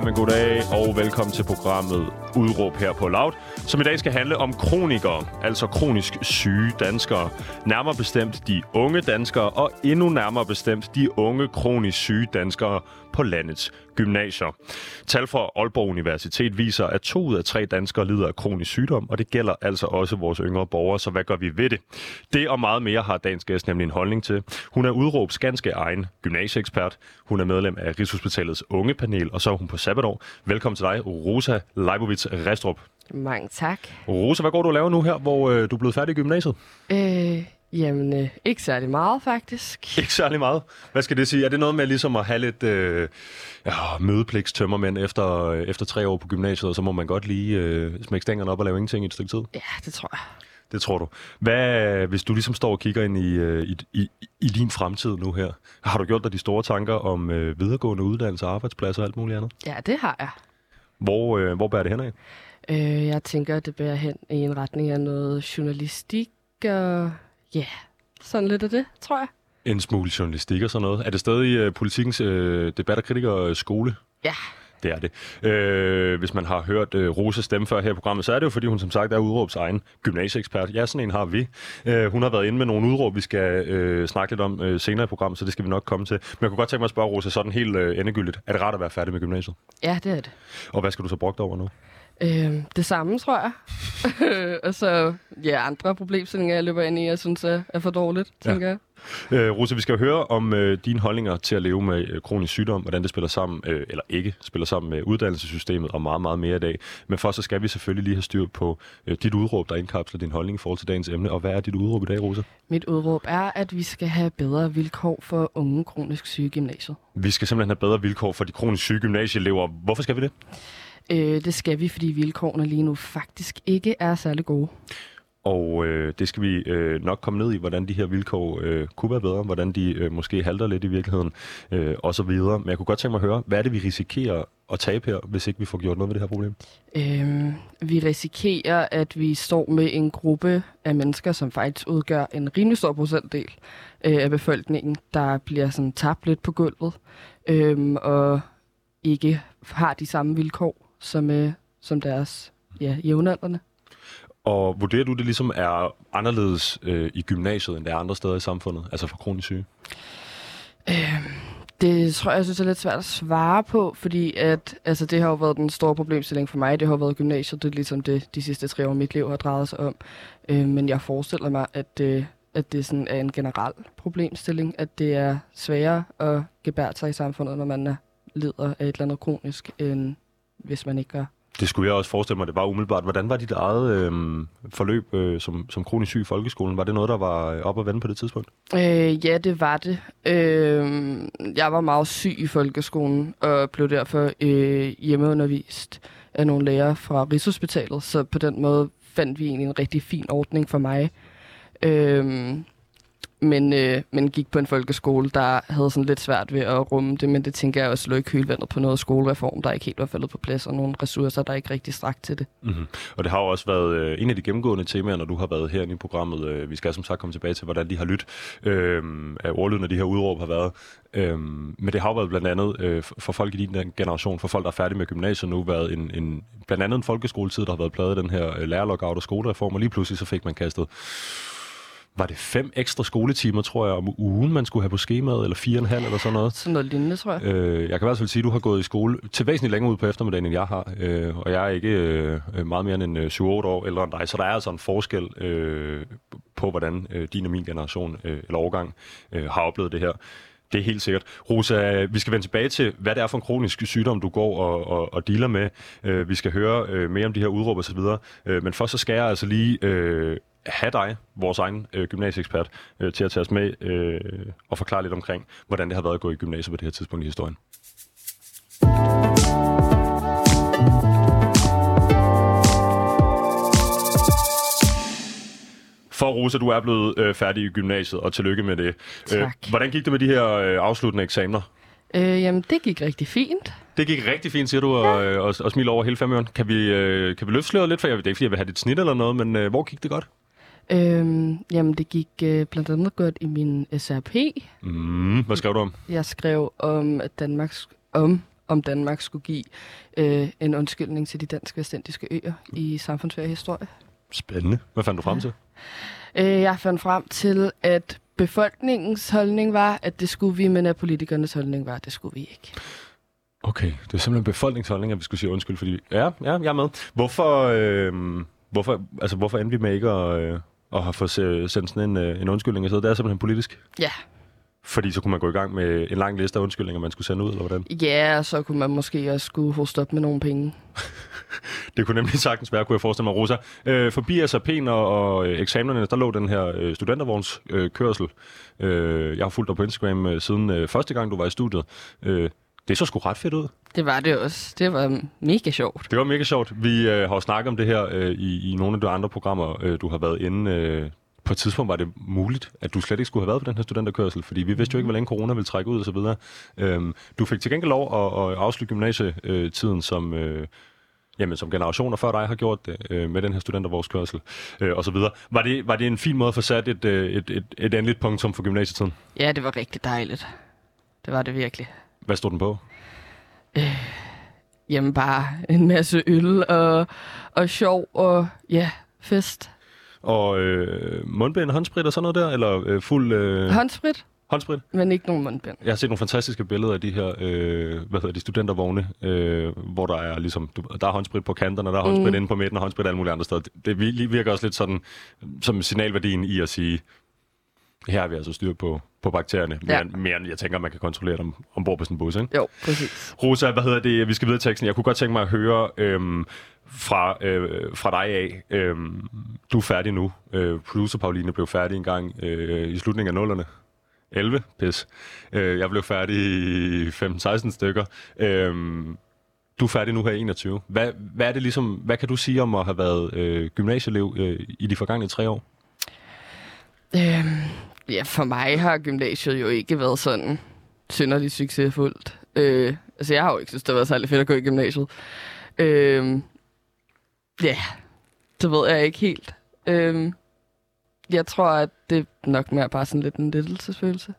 [0.00, 4.36] Jamen goddag og velkommen til programmet Udråb her på Loud, som i dag skal handle
[4.36, 7.30] om kronikere, altså kronisk syge danskere.
[7.66, 12.80] Nærmere bestemt de unge danskere, og endnu nærmere bestemt de unge kronisk syge danskere
[13.12, 14.56] på landets gymnasier.
[15.06, 19.10] Tal fra Aalborg Universitet viser, at to ud af tre danskere lider af kronisk sygdom,
[19.10, 21.80] og det gælder altså også vores yngre borgere, så hvad gør vi ved det?
[22.32, 24.42] Det og meget mere har dagens gæst nemlig en holdning til.
[24.72, 26.98] Hun er udråbs ganske egen gymnasieekspert.
[27.24, 30.22] Hun er medlem af Rigshospitalets ungepanel, og så er hun på sabbatår.
[30.44, 32.80] Velkommen til dig, Rosa Leibovitz Restrup.
[33.14, 33.80] Mange tak.
[34.08, 36.14] Rosa, hvad går du og laver nu her, hvor øh, du er blevet færdig i
[36.14, 36.54] gymnasiet?
[36.92, 39.88] Øh, jamen, øh, ikke særlig meget faktisk.
[39.98, 40.62] Ikke særlig meget.
[40.92, 41.44] Hvad skal det sige?
[41.44, 43.08] Er det noget med ligesom at have lidt øh,
[43.66, 47.58] ja, mødepligtstømmermænd efter, øh, efter tre år på gymnasiet, og så må man godt lige
[47.58, 49.40] øh, smække stængerne op og lave ingenting i et stykke tid?
[49.54, 50.20] Ja, det tror jeg.
[50.72, 51.08] Det tror du.
[51.38, 54.08] Hvad, hvis du ligesom står og kigger ind i, øh, i, i,
[54.40, 58.02] i din fremtid nu her, har du gjort dig de store tanker om øh, videregående
[58.02, 59.52] uddannelse, arbejdspladser og alt muligt andet?
[59.66, 60.28] Ja, det har jeg.
[60.98, 62.12] Hvor, øh, hvor bærer det hen af?
[62.68, 66.30] Øh, jeg tænker, at det bærer hen i en retning af noget journalistik
[66.64, 67.12] og
[67.54, 67.64] ja,
[68.22, 69.28] sådan lidt af det, tror jeg.
[69.64, 71.06] En smule journalistik og sådan noget.
[71.06, 73.94] Er det stadig øh, politikens øh, debat- og kritiker skole?
[74.24, 74.34] Ja,
[74.82, 75.12] Det er det.
[75.50, 78.44] Øh, hvis man har hørt øh, Roses stemme før her i programmet, så er det
[78.44, 80.74] jo, fordi hun som sagt er udråbs egen gymnasieekspert.
[80.74, 81.46] Ja, sådan en har vi.
[81.86, 84.80] Øh, hun har været inde med nogle udråb, vi skal øh, snakke lidt om øh,
[84.80, 86.14] senere i programmet, så det skal vi nok komme til.
[86.14, 88.38] Men jeg kunne godt tænke mig at spørge Rosa sådan helt øh, endegyldigt.
[88.46, 89.56] Er det rart at være færdig med gymnasiet?
[89.82, 90.30] ja, det er det.
[90.72, 91.68] Og hvad skal du så brugt over nu?
[92.22, 93.52] Øh, det samme, tror jeg.
[94.64, 98.30] og så, ja, andre problemstillinger, jeg løber ind i, jeg synes er, er for dårligt,
[98.44, 98.50] Ja.
[98.50, 98.78] tænker jeg.
[99.30, 102.52] Øh, Rosa, vi skal høre om øh, dine holdninger til at leve med øh, kronisk
[102.52, 106.38] sygdom, hvordan det spiller sammen, øh, eller ikke spiller sammen med uddannelsessystemet og meget, meget
[106.38, 106.78] mere i dag.
[107.08, 110.18] Men først så skal vi selvfølgelig lige have styr på øh, dit udråb, der indkapsler
[110.18, 111.30] din holdning i forhold til dagens emne.
[111.30, 112.42] Og hvad er dit udråb i dag, Rosa?
[112.68, 116.96] Mit udråb er, at vi skal have bedre vilkår for unge kronisk syge gymnasiet.
[117.14, 119.68] Vi skal simpelthen have bedre vilkår for de kronisk syge gymnasieelever.
[119.84, 120.30] Hvorfor skal vi det?
[121.10, 124.68] Øh, det skal vi, fordi vilkårene lige nu faktisk ikke er særlig gode.
[125.44, 128.88] Og øh, det skal vi øh, nok komme ned i, hvordan de her vilkår øh,
[128.96, 131.32] kunne være bedre, hvordan de øh, måske halter lidt i virkeligheden,
[131.70, 132.58] øh, og så videre.
[132.58, 135.10] Men jeg kunne godt tænke mig at høre, hvad er det, vi risikerer at tabe
[135.10, 136.54] her, hvis ikke vi får gjort noget ved det her problem?
[136.96, 142.56] Øhm, vi risikerer, at vi står med en gruppe af mennesker, som faktisk udgør en
[142.56, 143.48] rimelig stor procentdel
[144.04, 146.92] øh, af befolkningen, der bliver sådan tabt lidt på gulvet,
[147.48, 148.40] øhm, og
[149.02, 153.58] ikke har de samme vilkår som, øh, som deres ja, jævnaldrende.
[154.44, 158.34] Og vurderer du, det ligesom er anderledes øh, i gymnasiet, end det er andre steder
[158.34, 159.64] i samfundet, altså for kronisk syge?
[161.80, 165.20] Det tror jeg, jeg synes er lidt svært at svare på, fordi at, altså, det
[165.20, 166.80] har jo været den store problemstilling for mig.
[166.80, 169.14] Det har jo været gymnasiet, det er ligesom det, de sidste tre år af mit
[169.14, 169.94] liv har drejet sig om.
[170.48, 172.24] Øh, men jeg forestiller mig, at, øh,
[172.54, 177.12] at det sådan er en generel problemstilling, at det er sværere at gebære sig i
[177.12, 177.94] samfundet, når man er,
[178.34, 180.16] lider af et eller andet kronisk, end
[180.64, 181.24] hvis man ikke gør.
[181.60, 183.02] Det skulle jeg også forestille mig, det var umiddelbart.
[183.02, 184.12] Hvordan var dit eget øh,
[184.74, 186.76] forløb øh, som, som kronisk syg i folkeskolen?
[186.76, 188.48] Var det noget, der var øh, op at vende på det tidspunkt?
[188.74, 189.98] Øh, ja, det var det.
[190.26, 191.20] Øh,
[191.56, 196.00] jeg var meget syg i folkeskolen, og blev derfor øh, hjemmeundervist
[196.34, 200.26] af nogle læger fra Rigshospitalet, så på den måde fandt vi egentlig en rigtig fin
[200.28, 201.10] ordning for mig.
[201.82, 202.54] Øh,
[203.42, 207.16] men, øh, men gik på en folkeskole, der havde sådan lidt svært ved at rumme
[207.16, 209.98] det, men det tænker jeg også lå i kølvandet på noget skolereform, der ikke helt
[209.98, 212.46] var faldet på plads, og nogle ressourcer, der ikke rigtig strak til det.
[212.62, 212.86] Mm-hmm.
[213.16, 215.46] Og det har jo også været øh, en af de gennemgående temaer, når du har
[215.46, 216.48] været herinde i programmet.
[216.48, 218.28] Øh, vi skal som sagt komme tilbage til, hvordan de har lyttet
[218.62, 219.02] øh,
[219.44, 220.72] af ordlyden af de her udråb har været.
[221.14, 224.48] Øh, men det har jo været blandt andet øh, for folk i din generation, for
[224.48, 227.72] folk, der er færdige med gymnasiet nu, været en, en, blandt andet en folkeskoletid, der
[227.72, 230.44] har været pladet af den her øh, lærerlockout og skolereform, og lige pludselig så fik
[230.44, 230.86] man kastet
[232.16, 235.56] var det fem ekstra skoletimer, tror jeg, om ugen, man skulle have på skemaet, eller
[235.56, 236.52] fire og en halv, eller sådan noget.
[236.52, 237.42] Sådan noget lignende, tror jeg.
[237.42, 239.72] Øh, jeg kan i hvert fald sige, at du har gået i skole til væsentligt
[239.72, 240.92] længere ud på eftermiddagen, end jeg har.
[241.00, 244.28] Øh, og jeg er ikke øh, meget mere end øh, 7-8 år ældre end dig,
[244.28, 246.06] så der er altså en forskel øh,
[246.56, 248.94] på, hvordan øh, din og min generation, øh, eller årgang,
[249.32, 250.12] øh, har oplevet det her.
[250.72, 251.22] Det er helt sikkert.
[251.50, 254.58] Rosa, vi skal vende tilbage til, hvad det er for en kronisk sygdom, du går
[254.58, 255.70] og, og, og dealer med.
[256.04, 258.18] Øh, vi skal høre øh, mere om de her udråb og så videre.
[258.46, 260.36] Øh, men først så skal jeg altså lige øh,
[260.66, 262.70] have dig, vores egen øh, gymnasieekspert,
[263.00, 264.20] øh, til at tage os med øh,
[264.68, 266.90] og forklare lidt omkring, hvordan det har været at gå i gymnasiet på det her
[266.90, 267.56] tidspunkt i historien.
[276.10, 278.94] For Rosa, du er blevet øh, færdig i gymnasiet, og tillykke med det.
[279.26, 279.38] Tak.
[279.38, 281.60] Øh, hvordan gik det med de her øh, afsluttende eksamener?
[282.14, 283.72] Øh, jamen, det gik rigtig fint.
[283.96, 286.48] Det gik rigtig fint, siger du, og, øh, og, og smiler over hele femøren.
[286.54, 288.16] Kan vi, øh, kan vi løfte sløret lidt for jer?
[288.16, 290.02] Det er ikke, fordi jeg vil have dit snit eller noget, men øh, hvor gik
[290.02, 290.28] det godt?
[290.90, 294.34] Øh, jamen, det gik øh, blandt andet godt i min SRP.
[294.82, 295.94] Mm, hvad skrev du om?
[296.08, 297.74] Jeg skrev om, at Danmark,
[298.12, 299.64] om, om Danmark skulle give
[300.16, 303.86] øh, en undskyldning til de danske vestindiske øer i samfundsfærd historie.
[304.32, 304.78] Spændende.
[304.94, 305.52] Hvad fandt du frem til?
[306.34, 310.96] Øh, jeg fandt frem til, at befolkningens holdning var, at det skulle vi, men at
[310.96, 312.72] politikernes holdning var, at det skulle vi ikke.
[313.62, 315.98] Okay, det er simpelthen befolkningsholdning, at vi skulle sige undskyld, fordi...
[316.10, 316.88] Ja, ja, jeg er med.
[317.14, 320.60] Hvorfor, øh, hvorfor, altså, hvorfor endte vi med ikke at, øh,
[320.92, 323.00] at have fået se- sendt sådan en, øh, en undskyldning afsted?
[323.02, 323.78] Det er simpelthen politisk.
[323.98, 324.10] Ja.
[324.84, 327.26] Fordi så kunne man gå i gang med en lang liste af undskyldninger, man skulle
[327.26, 327.84] sende ud, eller hvordan?
[328.02, 330.74] Ja, og så kunne man måske også skulle hoste op med nogle penge.
[331.96, 333.56] Det kunne nemlig sagtens være, kunne jeg forestille mig, Rosa.
[333.86, 338.26] Øh, forbi SAP'en og, og øh, eksamenerne, der lå den her øh, studentervogns øh, kørsel.
[338.80, 341.50] Øh, jeg har fulgt dig på Instagram øh, siden øh, første gang, du var i
[341.50, 341.84] studiet.
[342.22, 342.50] Øh,
[342.90, 343.68] det så sgu ret fedt ud.
[343.94, 344.74] Det var det også.
[344.78, 346.06] Det var mega sjovt.
[346.10, 346.72] Det var mega sjovt.
[346.82, 349.28] Vi øh, har jo snakket om det her øh, i, i nogle af de andre
[349.28, 350.70] programmer, øh, du har været inde.
[350.70, 351.10] Øh,
[351.44, 353.76] på et tidspunkt var det muligt, at du slet ikke skulle have været på den
[353.76, 356.12] her studenterkørsel, fordi vi vidste jo ikke, hvor længe corona ville trække ud og så
[356.12, 356.36] videre.
[356.76, 360.66] Øhm, du fik til gengæld lov at, at afslutte gymnasietiden som, øh,
[361.38, 364.40] jamen, som generationer før dig har gjort det øh, med den her studentervogskørsel
[364.80, 365.30] øh, og så videre.
[365.50, 367.94] Var det, var det en fin måde at få sat et, øh, et, et, et
[367.94, 369.12] endeligt punktum for gymnasietiden?
[369.38, 370.46] Ja, det var rigtig dejligt.
[371.26, 371.88] Det var det virkelig.
[372.26, 372.76] Hvad stod den på?
[374.90, 377.06] Jamen bare en masse øl og,
[377.52, 378.90] og sjov og ja,
[379.20, 379.70] fest.
[380.22, 382.48] Og øh, mundbind, håndsprit og sådan noget der?
[382.50, 384.80] Eller øh, fuld øh, Håndsprit, håndsprit?
[384.92, 385.76] men ikke nogen mundbind.
[385.84, 389.72] Jeg har set nogle fantastiske billeder af de her, øh, hvad hedder de, studentervogne, øh,
[389.94, 392.34] hvor der er ligesom, du, der er håndsprit på kanterne, der er håndsprit mm.
[392.34, 393.60] inde på midten og håndsprit alle mulige andre steder.
[393.60, 395.00] Det, det vir- virker også lidt sådan,
[395.62, 397.00] som signalværdien i at sige,
[398.08, 400.04] her har vi altså styr på, på bakterierne, mere, Ja.
[400.04, 402.56] mere end jeg tænker, man kan kontrollere dem ombord på sådan en bus, ikke?
[402.56, 403.34] Jo, præcis.
[403.42, 404.28] Rosa, hvad hedder det?
[404.28, 404.86] Vi skal videre i teksten.
[404.86, 406.44] Jeg kunne godt tænke mig at høre øhm,
[406.86, 408.62] fra, øh, fra dig af.
[408.70, 409.28] Øhm,
[409.72, 410.32] du er færdig nu.
[410.52, 413.64] Øh, producer Pauline blev færdig en gang øh, i slutningen af nullerne.
[414.32, 415.06] 11, pis.
[415.52, 418.04] Øh, jeg blev færdig i 15-16 stykker.
[418.38, 419.16] Øhm,
[419.80, 420.80] du er færdig nu her i 21.
[420.86, 424.34] Hvad, hvad, er det ligesom, hvad kan du sige om at have været øh, gymnasieelev
[424.38, 425.69] øh, i de forgangne tre år?
[427.16, 427.56] Øhm,
[428.08, 430.58] ja, for mig har gymnasiet jo ikke været sådan
[431.10, 432.40] synderligt succesfuldt.
[432.56, 434.60] Øh, altså, jeg har jo ikke synes, det har været særlig fedt at gå i
[434.60, 435.10] gymnasiet.
[435.78, 436.38] Øh,
[437.62, 437.76] ja,
[438.62, 439.54] det ved jeg ikke helt.
[439.86, 440.32] Øh,
[441.30, 444.34] jeg tror, at det nok mere bare sådan lidt en lettelsesfølelse.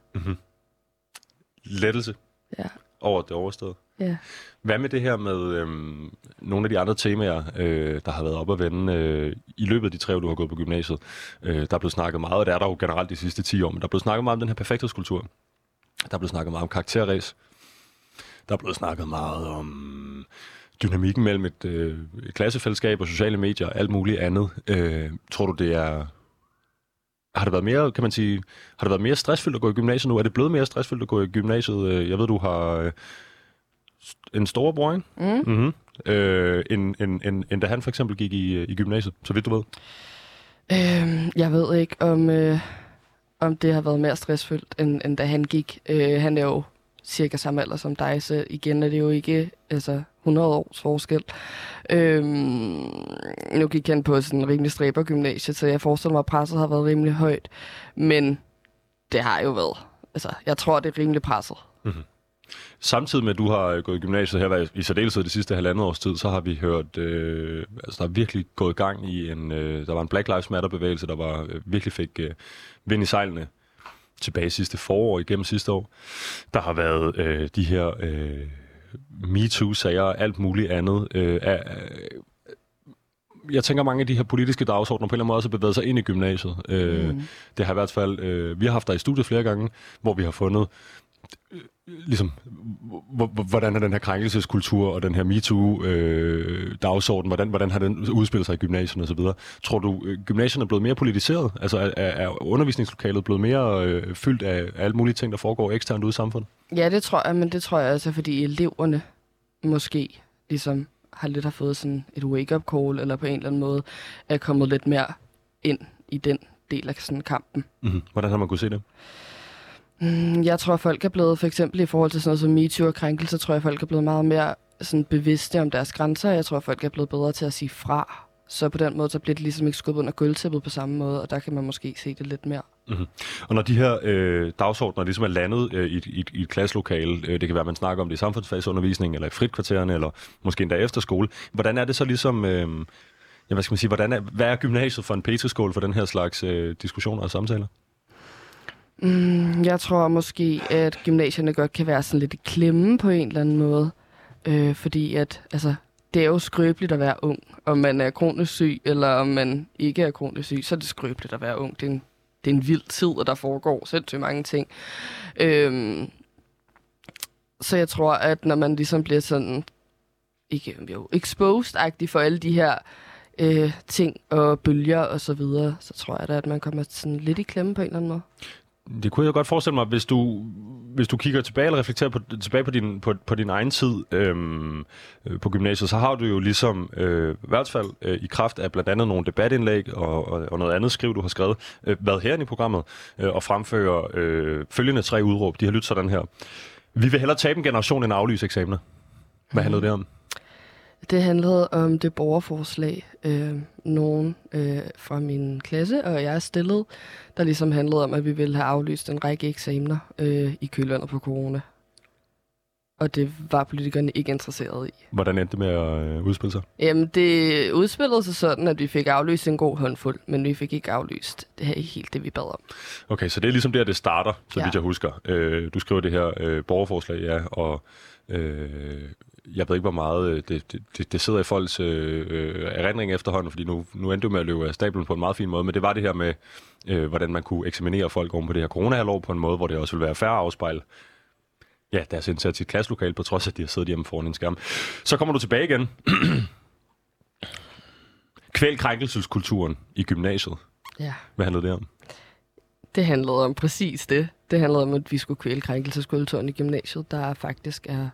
[1.63, 2.15] Lettelse
[2.59, 2.67] Ja.
[3.01, 3.75] over det overstået.
[4.01, 4.17] Ja.
[4.61, 8.35] Hvad med det her med øhm, nogle af de andre temaer, øh, der har været
[8.35, 10.99] op at vende øh, i løbet af de tre år, du har gået på gymnasiet?
[11.43, 13.61] Øh, der er blevet snakket meget, og det er der jo generelt de sidste 10
[13.61, 15.27] år, men der er blevet snakket meget om den her perfekthedskultur.
[16.09, 17.35] Der er blevet snakket meget om karakterræs.
[18.49, 20.25] Der er blevet snakket meget om
[20.83, 24.49] dynamikken mellem et, øh, et klassefællesskab og sociale medier og alt muligt andet.
[24.67, 26.05] Øh, tror du, det er...
[27.35, 28.43] Har det været mere, kan man sige,
[28.77, 30.17] har det været mere stressfyldt at gå i gymnasiet nu?
[30.17, 31.87] Er det blevet mere stressfyldt at gå i gymnasiet?
[31.87, 32.91] Øh, jeg ved, du har øh,
[34.33, 35.05] en storebror, ikke?
[35.17, 35.51] Mm.
[35.51, 35.73] Mm-hmm.
[36.05, 39.45] Øh, end, end, end, end da han for eksempel gik i, i gymnasiet, så vidt
[39.45, 39.63] du ved.
[40.71, 42.59] Øh, jeg ved ikke, om, øh,
[43.39, 45.79] om det har været mere stressfyldt, end, end da han gik.
[45.89, 46.63] Øh, han er jo
[47.03, 51.23] cirka samme alder som dig, så igen er det jo ikke altså, 100 års forskel.
[51.89, 52.23] Øh,
[53.53, 56.59] nu gik han på sådan en rimelig stræber gymnasie, så jeg forestiller mig, at presset
[56.59, 57.49] har været rimelig højt.
[57.95, 58.39] Men
[59.11, 59.77] det har jo været.
[60.13, 61.57] Altså, jeg tror, det er rimelig presset.
[62.79, 65.85] Samtidig med, at du har øh, gået i gymnasiet her i særdeleshed det sidste halvandet
[65.85, 69.51] års tid, så har vi hørt, øh, altså der er virkelig gået gang i en,
[69.51, 72.31] øh, der var en Black Lives Matter bevægelse, der var øh, virkelig fik øh,
[72.85, 73.47] vind i sejlene
[74.21, 75.89] tilbage sidste forår, igennem sidste år.
[76.53, 78.39] Der har været øh, de her øh,
[79.27, 81.07] MeToo-sager og alt muligt andet.
[81.15, 82.07] Øh, af, af-
[83.51, 85.57] jeg tænker, mange af de her politiske dagsordner på en eller anden måde også har
[85.57, 86.55] bevæget sig ind i gymnasiet.
[86.69, 87.21] Øh, Mm.
[87.57, 89.69] Det har i hvert fald, øh, vi har haft dig i studiet flere gange,
[90.01, 90.67] hvor vi har fundet,
[91.51, 92.31] øh, ligesom,
[93.49, 98.53] hvordan er den her krænkelseskultur og den her MeToo-dagsorden, hvordan, hvordan har den udspillet sig
[98.53, 99.19] i gymnasierne osv.
[99.63, 101.51] Tror du, øh, gymnasierne er blevet mere politiseret?
[101.61, 105.37] Altså er, er er undervisningslokalet blevet mere øh, fyldt af, af alle mulige ting, der
[105.37, 106.49] foregår eksternt ude i samfundet?
[106.75, 109.01] Ja, det tror jeg, men det tror jeg også, fordi eleverne
[109.63, 113.59] måske ligesom har lidt har fået sådan et wake-up call, eller på en eller anden
[113.59, 113.83] måde
[114.29, 115.05] er kommet lidt mere
[115.63, 116.39] ind i den
[116.71, 117.63] del af sådan kampen.
[117.81, 118.01] Mm-hmm.
[118.13, 118.81] Hvordan har man kunne se det?
[120.01, 122.87] Mm, jeg tror, folk er blevet, for eksempel i forhold til sådan noget som MeToo
[122.87, 126.31] og krænkelse, tror jeg, folk er blevet meget mere sådan bevidste om deres grænser.
[126.31, 128.27] Jeg tror, folk er blevet bedre til at sige fra.
[128.47, 131.21] Så på den måde, så bliver det ligesom ikke skubbet under gulvtæppet på samme måde,
[131.21, 132.61] og der kan man måske se det lidt mere.
[132.87, 133.05] Mm-hmm.
[133.47, 137.19] Og når de her øh, dagsordner ligesom er landet øh, i, i, i et klasselokale,
[137.27, 140.09] øh, det kan være, at man snakker om det i samfundsfagsundervisning, eller i fritkvartererne, eller
[140.43, 142.45] måske endda efter skole, hvordan er det så ligesom...
[142.45, 142.85] Øh,
[143.49, 145.93] ja, hvad skal man sige, hvordan er, hvad er gymnasiet for en petriskål for den
[145.93, 147.67] her slags øh, diskussioner og samtaler?
[149.01, 153.27] Mm, jeg tror måske, at gymnasierne godt kan være sådan lidt i klemme på en
[153.27, 153.91] eller anden måde.
[154.45, 155.75] Øh, fordi at, altså,
[156.13, 157.39] det er jo skrøbeligt at være ung.
[157.65, 160.87] Om man er kronisk syg, eller om man ikke er kronisk syg, så er det
[160.87, 161.79] skrøbeligt at være ung.
[161.79, 162.01] Det er en,
[162.45, 164.67] det er en vild tid, og der foregår sindssygt mange ting.
[165.39, 166.07] Øh,
[167.61, 169.63] så jeg tror, at når man ligesom bliver sådan,
[170.49, 172.75] ikke jo, exposed-agtig for alle de her
[173.39, 177.17] øh, ting og bølger og så videre, så tror jeg da, at man kommer sådan
[177.17, 178.21] lidt i klemme på en eller anden måde.
[179.03, 180.45] Det kunne jeg godt forestille mig, hvis du,
[180.95, 183.93] hvis du kigger tilbage eller reflekterer på, tilbage på din, på, på din egen tid
[184.11, 184.85] øhm,
[185.41, 188.71] på gymnasiet, så har du jo ligesom, øh, i hvert fald øh, i kraft af
[188.71, 191.57] blandt andet nogle debatindlæg og, og, og noget andet skriv, du har skrevet,
[191.87, 192.83] øh, været her i programmet
[193.19, 195.59] øh, og fremfører øh, følgende tre udråb.
[195.59, 196.21] De har lyttet sådan her.
[196.93, 198.77] Vi vil hellere tabe en generation end aflyse eksamener.
[199.51, 200.05] Hvad handlede det om?
[201.09, 206.85] Det handlede om det borgerforslag, øh, nogen øh, fra min klasse og jeg stillede,
[207.37, 211.09] der ligesom handlede om, at vi ville have aflyst en række eksamener øh, i kølvandet
[211.09, 211.61] på corona.
[212.99, 214.91] Og det var politikerne ikke interesseret i.
[215.11, 216.61] Hvordan endte det med at øh, udspille sig?
[216.79, 220.73] Jamen, det udspillede sig sådan, at vi fik aflyst en god håndfuld, men vi fik
[220.73, 221.47] ikke aflyst.
[221.57, 222.59] Det her er helt det, vi bad om.
[223.09, 224.65] Okay, så det er ligesom der, det starter, så ja.
[224.65, 225.21] vidt jeg husker.
[225.25, 227.83] Øh, du skriver det her øh, borgerforslag, ja, og
[228.29, 229.01] øh,
[229.45, 233.13] jeg ved ikke, hvor meget øh, det, det, det sidder i folks øh, øh, erindring
[233.13, 235.49] efterhånden, fordi nu, nu endte du med at løbe af stablen på en meget fin
[235.49, 236.33] måde, men det var det her med,
[236.87, 239.67] øh, hvordan man kunne eksaminere folk oven på det her corona på en måde, hvor
[239.67, 240.81] det også ville være færre afspejl
[241.93, 244.27] ja, deres indsats i et klasselokale, på trods af, at de har siddet hjemme foran
[244.27, 244.57] en skærm.
[245.03, 245.89] Så kommer du tilbage igen.
[248.53, 250.55] Kvæl krænkelseskulturen i gymnasiet.
[250.99, 251.13] Ja.
[251.35, 251.87] Hvad handlede det om?
[252.95, 254.29] Det handlede om præcis det.
[254.51, 258.09] Det handlede om, at vi skulle kvæle krænkelseskulturen i gymnasiet, der faktisk er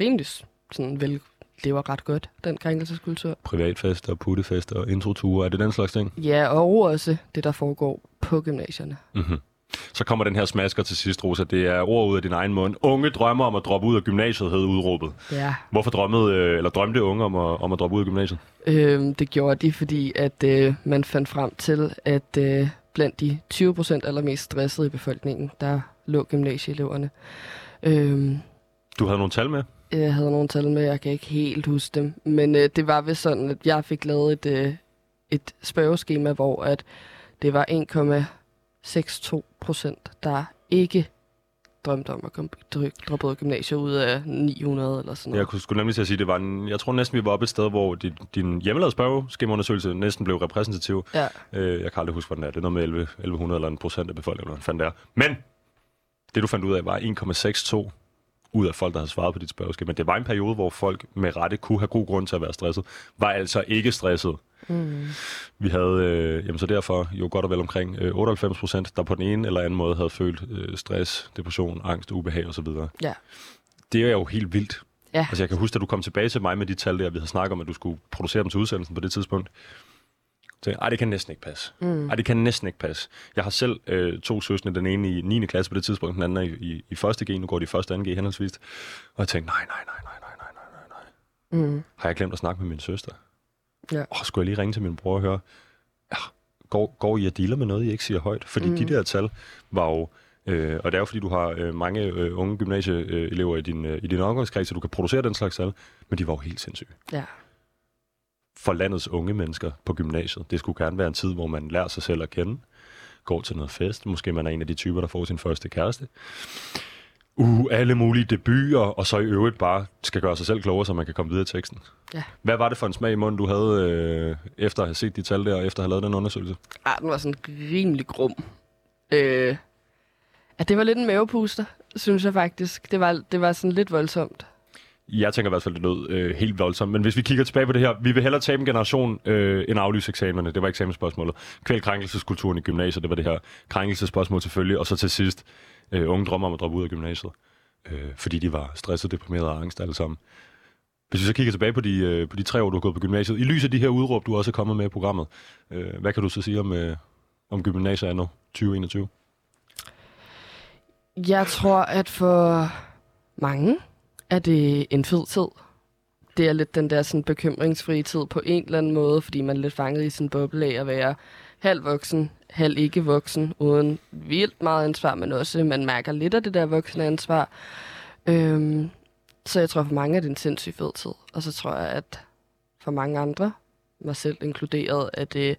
[0.00, 0.26] rimelig
[0.72, 1.20] sådan vel
[1.64, 3.38] lever ret godt, den krænkelseskultur.
[3.44, 6.12] Privatfester, puttefester, introture, er det den slags ting?
[6.16, 8.96] Ja, og også det, der foregår på gymnasierne.
[9.14, 9.38] Mm-hmm.
[9.94, 11.44] Så kommer den her smasker til sidst, Rosa.
[11.44, 12.74] Det er ord ud af din egen mund.
[12.82, 15.12] Unge drømmer om at droppe ud af gymnasiet, hed udråbet.
[15.32, 15.54] Ja.
[15.70, 18.38] Hvorfor drømmede, øh, eller drømte unge om at, om at droppe ud af gymnasiet?
[18.66, 23.38] Øhm, det gjorde de, fordi at øh, man fandt frem til, at øh, blandt de
[23.50, 27.10] 20 procent allermest stressede i befolkningen, der lå gymnasieeleverne.
[27.82, 28.38] Øhm,
[28.98, 29.62] du havde nogle tal med?
[29.92, 32.14] Jeg havde nogle tal med, jeg kan ikke helt huske dem.
[32.24, 34.74] Men øh, det var vist sådan, at jeg fik lavet et, øh,
[35.30, 36.84] et spørgeskema, hvor at
[37.42, 41.08] det var 1,62 procent, der ikke
[41.84, 42.50] drømte om at komme,
[43.08, 45.38] droppe ud af gymnasiet ud af 900 eller sådan noget.
[45.38, 47.30] Jeg kunne skulle nemlig til at sige, det var en, jeg tror næsten, vi var
[47.30, 51.06] oppe et sted, hvor din, din hjemmelavede spørgeskemaundersøgelse næsten blev repræsentativ.
[51.14, 51.28] Ja.
[51.52, 52.48] Øh, jeg kan aldrig huske, hvad den er.
[52.48, 54.92] Det er noget med 11, 1100 eller en procent af befolkningen, hvad fandt det er.
[55.14, 55.36] Men
[56.34, 57.90] det, du fandt ud af, var 1,62
[58.56, 59.88] ud af folk, der havde svaret på dit spørgeskema.
[59.88, 62.42] Men det var en periode, hvor folk med rette kunne have god grund til at
[62.42, 62.84] være stresset,
[63.18, 64.36] var altså ikke stresset.
[64.68, 65.06] Mm.
[65.58, 69.02] Vi havde øh, jamen så derfor jo godt og vel omkring øh, 98 procent, der
[69.02, 72.66] på den ene eller anden måde havde følt øh, stress, depression, angst, ubehag osv.
[73.02, 73.12] Ja.
[73.92, 74.82] Det er jo helt vildt.
[75.14, 75.26] Ja.
[75.30, 77.18] Altså jeg kan huske, at du kom tilbage til mig med de tal der, vi
[77.18, 79.48] havde snakket om, at du skulle producere dem til udsendelsen på det tidspunkt.
[80.62, 81.72] Så ej, det kan næsten ikke passe.
[81.80, 82.08] Mm.
[82.08, 83.08] Ej, det kan næsten ikke passe.
[83.36, 85.46] Jeg har selv øh, to søstre, den ene i 9.
[85.46, 87.66] klasse på det tidspunkt, den anden i, i, i første G, nu går de i
[87.66, 88.52] første og anden G henholdsvis.
[89.14, 91.66] Og jeg tænkte, nej, nej, nej, nej, nej, nej, nej, nej.
[91.66, 91.82] Mm.
[91.96, 93.12] Har jeg glemt at snakke med min søster?
[93.92, 94.04] Ja.
[94.10, 95.38] Oh, skulle jeg lige ringe til min bror og høre,
[96.12, 96.18] ja,
[96.70, 98.44] går, går I og dealer med noget, I ikke siger højt?
[98.44, 98.76] Fordi mm.
[98.76, 99.30] de der tal
[99.70, 100.08] var jo,
[100.46, 103.84] øh, og det er jo fordi, du har øh, mange øh, unge gymnasieelever i din,
[103.84, 105.72] øh, i din omgangskreds, så du kan producere den slags tal,
[106.08, 106.90] men de var jo helt sindssyge.
[107.12, 107.24] Ja
[108.56, 110.50] for landets unge mennesker på gymnasiet.
[110.50, 112.58] Det skulle gerne være en tid, hvor man lærer sig selv at kende,
[113.24, 115.68] går til noget fest, måske man er en af de typer, der får sin første
[115.68, 116.08] kæreste.
[117.36, 120.92] Uh, alle mulige debuter, og så i øvrigt bare skal gøre sig selv klogere, så
[120.92, 121.78] man kan komme videre i teksten.
[122.14, 122.22] Ja.
[122.42, 125.16] Hvad var det for en smag i munden, du havde, øh, efter at have set
[125.16, 126.56] de tal der, og efter at have lavet den undersøgelse?
[126.84, 128.34] Ah, den var sådan rimelig grum.
[129.12, 129.56] Øh,
[130.58, 131.64] ja, det var lidt en mavepuster,
[131.96, 132.90] synes jeg faktisk.
[132.90, 134.46] Det var, det var sådan lidt voldsomt.
[135.08, 136.92] Jeg tænker i hvert fald, det lød øh, helt voldsomt.
[136.92, 139.64] Men hvis vi kigger tilbage på det her, vi vil hellere tabe en generation øh,
[139.68, 140.50] end aflyse eksamenerne.
[140.50, 141.34] Det var eksamensspørgsmålet.
[141.64, 144.78] Kvæl krænkelseskulturen i gymnasiet, det var det her krænkelsesspørgsmål selvfølgelig.
[144.78, 145.44] Og så til sidst,
[145.92, 147.32] øh, unge drømmer om at droppe ud af gymnasiet.
[147.90, 150.16] Øh, fordi de var stresset, deprimeret og angst alle sammen.
[151.10, 152.94] Hvis vi så kigger tilbage på de, øh, på de tre år, du har gået
[152.94, 155.26] på gymnasiet, i lyset af de her udråb, du også er kommet med i programmet,
[155.70, 156.96] øh, hvad kan du så sige om, øh,
[157.50, 159.08] om gymnasiet anno 2021?
[161.28, 162.68] Jeg tror, at for
[163.36, 163.76] mange
[164.30, 165.46] er det en fed tid.
[166.36, 169.56] det er lidt den der sådan, bekymringsfri tid på en eller anden måde, fordi man
[169.56, 171.14] er lidt fanget i sin boble af at være
[171.58, 176.42] halv voksen, halv ikke voksen, uden vildt meget ansvar, men også man mærker lidt af
[176.42, 177.50] det der voksne ansvar.
[178.26, 178.90] Øhm,
[179.46, 181.12] så jeg tror for mange er det en sindssygt fed tid.
[181.32, 182.20] Og så tror jeg, at
[182.80, 183.52] for mange andre,
[184.00, 185.54] mig selv inkluderet, at det er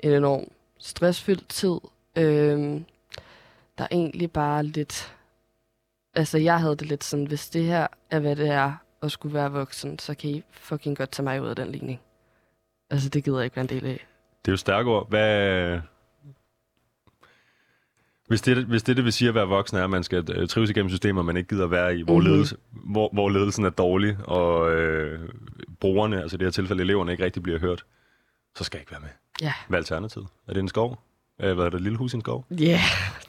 [0.00, 0.44] en enorm
[0.78, 1.78] stressfyldt tid.
[2.16, 2.84] Øhm,
[3.78, 5.12] der er egentlig bare lidt...
[6.16, 9.34] Altså, jeg havde det lidt sådan, hvis det her er, hvad det er, at skulle
[9.34, 12.00] være voksen, så kan I fucking godt tage mig ud af den ligning.
[12.90, 14.06] Altså, det gider jeg ikke være en del af.
[14.44, 15.08] Det er jo stærke ord.
[15.08, 15.78] Hvad...
[18.28, 20.48] Hvis det, hvis det, det vil sige at være voksen, er, at man skal øh,
[20.48, 22.26] trives igennem systemer, man ikke gider være i, hvor, Mhm.
[22.26, 25.28] ledelse, hvor, hvor ledelsen er dårlig, og øh,
[25.80, 27.84] brugerne, altså i det her tilfælde eleverne, ikke rigtig bliver hørt,
[28.56, 29.08] så skal jeg ikke være med.
[29.42, 29.52] Ja.
[29.68, 30.26] Hvad er alternativet?
[30.48, 30.98] Er det en skov?
[31.42, 32.44] Øh, hvad er det, et lille hus i en skov?
[32.50, 32.80] Ja, yeah,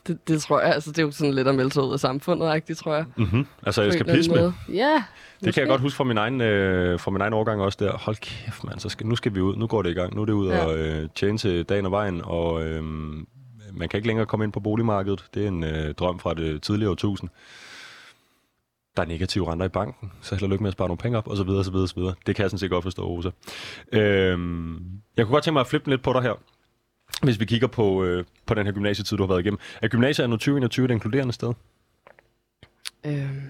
[0.07, 0.73] det, det tror jeg.
[0.73, 3.05] Altså, det er jo sådan lidt at melde sig ud af samfundet, rigtigt, tror jeg.
[3.17, 3.45] Mm-hmm.
[3.65, 4.53] Altså eskapisme.
[4.73, 5.03] Ja,
[5.43, 7.97] Det kan jeg godt huske fra min egen, øh, fra min egen årgang også der.
[7.97, 8.79] Hold kæft, mand.
[8.79, 9.55] Så skal, nu skal vi ud.
[9.55, 10.15] Nu går det i gang.
[10.15, 10.65] Nu er det ud Ja.
[10.65, 12.21] og øh, tjene til dagen og vejen.
[12.23, 12.83] Og øh,
[13.73, 15.25] man kan ikke længere komme ind på boligmarkedet.
[15.33, 17.29] Det er en øh, drøm fra det tidligere årtusind.
[18.97, 21.17] Der er negative renter i banken, så held og lykke med at spare nogle penge
[21.17, 22.13] op, og så videre, så videre, så videre.
[22.27, 23.29] Det kan jeg sådan set godt forstå, Rosa.
[23.93, 24.75] Øhm,
[25.17, 26.33] jeg kunne godt tænke mig at flippe lidt på dig her,
[27.23, 29.59] hvis vi kigger på, øh, på den her gymnasietid, du har været igennem.
[29.81, 31.53] Er gymnasiet anno 2021 et inkluderende sted?
[33.05, 33.41] Øhm,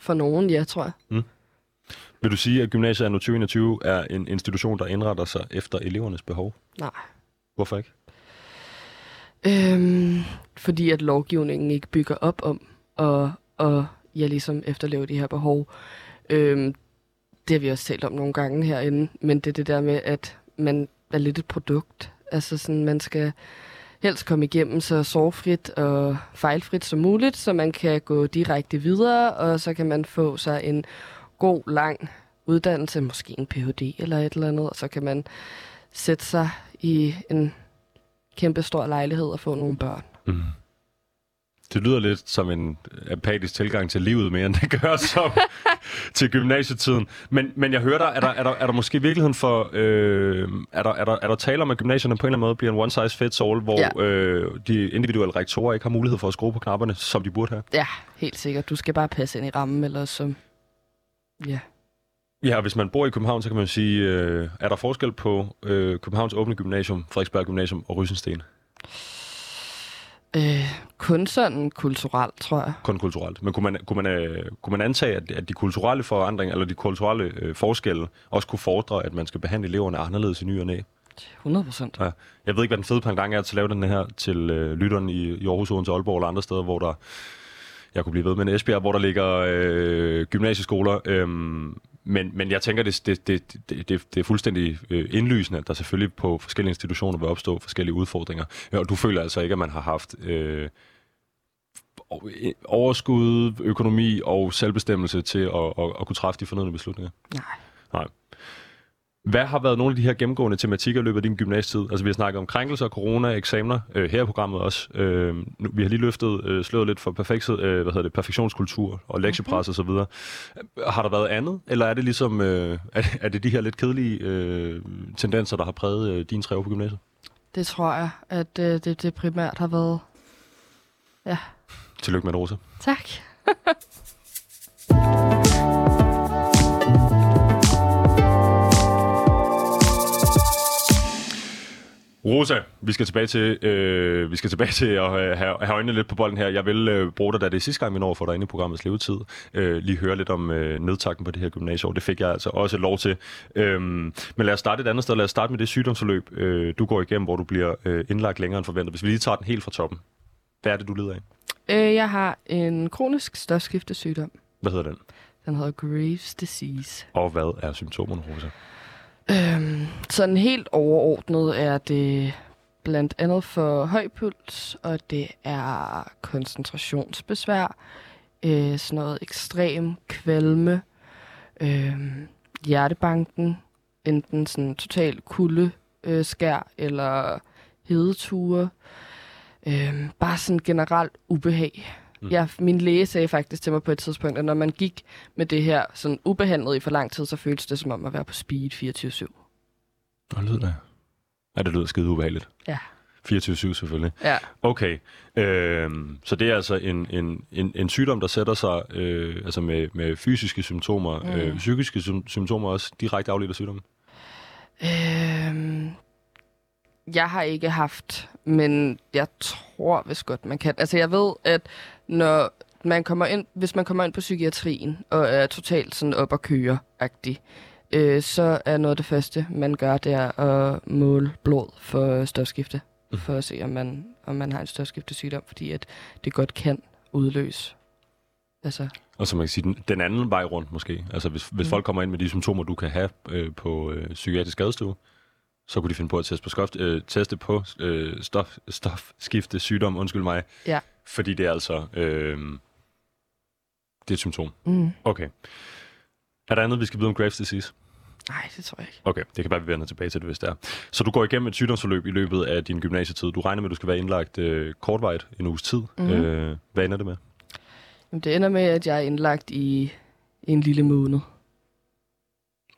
[0.00, 0.92] for nogen, ja, tror jeg.
[2.22, 6.22] Vil du sige, at gymnasiet anno 2021 er en institution, der indretter sig efter elevernes
[6.22, 6.54] behov?
[6.80, 6.90] Nej.
[7.54, 7.92] Hvorfor ikke?
[9.46, 10.18] Øhm,
[10.56, 12.66] fordi at lovgivningen ikke bygger op om
[12.98, 13.30] at,
[13.66, 15.72] at ja, ligesom efterleve de her behov.
[16.30, 16.74] Øhm,
[17.48, 20.00] det har vi også talt om nogle gange herinde, men det er det der med,
[20.04, 22.12] at man er lidt et produkt.
[22.32, 23.32] Altså sådan, man skal
[24.02, 29.34] helst komme igennem så sorgfrit og fejlfrit som muligt, så man kan gå direkte videre,
[29.34, 30.84] og så kan man få sig en
[31.38, 32.08] god, lang
[32.46, 33.94] uddannelse, måske en Ph.D.
[33.98, 35.24] eller et eller andet, og så kan man
[35.92, 36.50] sætte sig
[36.80, 37.54] i en
[38.36, 40.02] kæmpe stor lejlighed og få nogle børn.
[40.26, 40.42] Mm.
[41.74, 42.78] Det lyder lidt som en
[43.10, 45.30] apatisk tilgang til livet, mere end det gør som
[46.14, 47.06] til gymnasietiden.
[47.30, 49.70] Men, men jeg hører dig, er der, er der, er der måske i virkeligheden for...
[49.72, 52.40] Øh, er, der, er, der, er der tale om, at gymnasierne på en eller anden
[52.46, 54.02] måde bliver en one size fits all, hvor Ja.
[54.04, 57.50] øh, de individuelle rektorer ikke har mulighed for at skrue på knapperne, som de burde
[57.50, 57.62] have?
[57.74, 58.68] Ja, helt sikkert.
[58.70, 60.32] Du skal bare passe ind i rammen, eller så...
[61.46, 61.58] Ja.
[62.44, 65.12] Ja, og hvis man bor i København, så kan man sige, øh, er der forskel
[65.12, 68.42] på øh, Københavns åbne gymnasium, Frederiksberg Gymnasium og Rysensten?
[70.38, 72.72] Øh, kun sådan kulturelt, tror jeg.
[72.82, 73.42] kun kulturelt.
[73.42, 76.66] Men kunne man, kunne man, øh, kunne man antage, at, at de kulturelle forandringer, eller
[76.66, 80.60] de kulturelle øh, forskelle, også kunne fordre, at man skal behandle eleverne anderledes i ny
[80.60, 80.80] og næ?
[81.36, 81.96] 100 procent.
[82.00, 82.10] Ja.
[82.46, 84.78] Jeg ved ikke, hvad den fede pendant er til at lave den her til øh,
[84.78, 86.92] lytteren i, i Aarhus, Odense, Aalborg eller andre steder, hvor der,
[87.94, 91.00] jeg kunne blive ved med en Esbjerg, hvor der ligger øh, gymnasieskoler.
[91.04, 91.28] Øh,
[92.04, 95.74] men, men jeg tænker, det, det, det, det, det, er fuldstændig øh, indlysende, at der
[95.74, 98.44] selvfølgelig på forskellige institutioner vil opstå forskellige udfordringer.
[98.72, 100.68] Og du føler altså ikke, at man har haft øh,
[102.64, 107.10] overskud, økonomi og selvbestemmelse til at, at, at kunne træffe de fornødne beslutninger?
[107.92, 108.06] Nej.
[109.30, 111.90] Hvad har været nogle af de her gennemgående tematikker i løbet af din gymnasietid?
[111.90, 114.88] Altså, vi har snakket om krænkelser, corona, eksamener, øh, her i programmet også.
[114.94, 115.36] Øh,
[115.72, 119.20] vi har lige løftet øh, slået lidt for perfekt, øh, hvad hedder det, perfektionskultur og
[119.20, 119.98] lektiepres mm-hmm.
[119.98, 120.06] osv.
[120.86, 123.60] Har der været andet, eller er det ligesom, øh, er, det- er det de her
[123.60, 124.82] lidt kedelige øh,
[125.16, 126.98] tendenser, der har præget øh, din tre år på gymnasiet?
[127.54, 129.98] Det tror jeg, at øh, det, det primært har været.
[132.02, 132.54] Tillykke med det, Rosa.
[132.80, 133.08] Tak.
[142.28, 145.92] Rosa, vi skal tilbage til, øh, vi skal tilbage til at øh, have, have øjnene
[145.92, 146.48] lidt på bolden her.
[146.48, 148.44] Jeg vil øh, bruge dig, da det er sidste gang, vi når for dig inde
[148.44, 149.16] i programmets levetid,
[149.54, 151.92] øh, lige høre lidt om øh, nedtakken på det her gymnasieår.
[151.92, 153.16] Det fik jeg altså også lov til.
[153.54, 155.16] Øhm, men lad os starte et andet sted.
[155.16, 158.40] Lad os starte med det sygdomsforløb, øh, du går igennem, hvor du bliver øh, indlagt
[158.40, 158.92] længere end forventet.
[158.92, 159.98] Hvis vi lige tager den helt fra toppen.
[160.62, 161.20] Hvad er det, du lider af?
[161.68, 164.30] Øh, jeg har en kronisk stofskiftesygdom.
[164.60, 164.98] Hvad hedder den?
[165.46, 167.06] Den hedder Graves' disease.
[167.12, 168.48] Og hvad er symptomerne, Rosa?
[169.30, 172.34] Øhm, sådan helt overordnet er det
[172.82, 177.76] blandt andet for høj puls, og det er koncentrationsbesvær,
[178.42, 180.82] øh, sådan noget ekstrem kvalme,
[181.60, 181.96] øh,
[182.66, 183.56] hjertebanken,
[184.04, 185.70] enten sådan total kulde,
[186.04, 187.38] øh, skær eller
[187.84, 188.68] hedeture.
[189.66, 191.86] Øh, bare sådan generelt ubehag.
[192.20, 192.30] Mm.
[192.30, 195.02] Jeg, min læge sagde faktisk til mig på et tidspunkt, at når man gik
[195.36, 198.12] med det her sådan ubehandlet i for lang tid, så føltes det som om at
[198.12, 200.34] være på speed 24-7.
[200.34, 200.74] Hvad lyder det?
[201.56, 202.48] Ja, det lyder skide ubehageligt.
[202.68, 202.78] Ja.
[203.32, 204.12] 24-7 selvfølgelig.
[204.24, 204.38] Ja.
[204.62, 204.98] Okay,
[205.36, 209.60] øhm, så det er altså en, en, en, en sygdom, der sætter sig øh, altså
[209.60, 211.30] med, med fysiske symptomer, mm.
[211.30, 213.84] øh, psykiske sym- symptomer også, direkte afledt af sygdommen?
[214.82, 215.90] Øhm,
[217.14, 220.74] jeg har ikke haft, men jeg tror vist godt, man kan.
[220.78, 221.66] Altså jeg ved, at
[222.08, 222.50] når
[222.84, 226.42] man kommer ind, hvis man kommer ind på psykiatrien og er totalt sådan op og
[226.42, 227.40] køre agtig
[227.94, 232.24] øh, så er noget af det første, man gør, det er at måle blod for
[232.24, 232.80] stofskifte.
[233.12, 233.18] Mm.
[233.18, 235.86] For at se, om man, om man har en stofskiftesygdom, fordi at
[236.24, 237.74] det godt kan udløse.
[238.64, 241.04] Altså, Og så man kan sige, den, den anden vej rundt måske.
[241.12, 241.70] Altså hvis, hvis Mm.
[241.70, 244.94] folk kommer ind med de symptomer, du kan have øh, på øh, psykiatrisk skadestue,
[245.68, 249.58] så kunne de finde på at teste på, skoft, øh, teste på øh, stof, stofskifte
[249.60, 250.42] sygdom, undskyld mig.
[250.66, 250.80] Ja.
[251.06, 252.38] Fordi det er altså øh,
[254.02, 254.52] det er et symptom.
[254.64, 254.90] mm.
[255.04, 255.28] Okay.
[256.48, 257.72] Er der andet, vi skal vide om Graves' disease?
[258.28, 259.00] nej, det tror jeg ikke.
[259.04, 260.54] Okay, det kan være, vi vender tilbage til det, hvis det er.
[260.90, 263.32] Så du går igennem et sygdomsforløb i løbet af din gymnasietid.
[263.32, 265.82] Du regner med, at du skal være indlagt øh, kortvejt en uges tid.
[265.98, 266.10] Mhm.
[266.10, 267.16] Øh, hvad ender det med?
[268.12, 269.92] Jamen, det ender med, at jeg er indlagt i
[270.42, 271.18] en lille måned.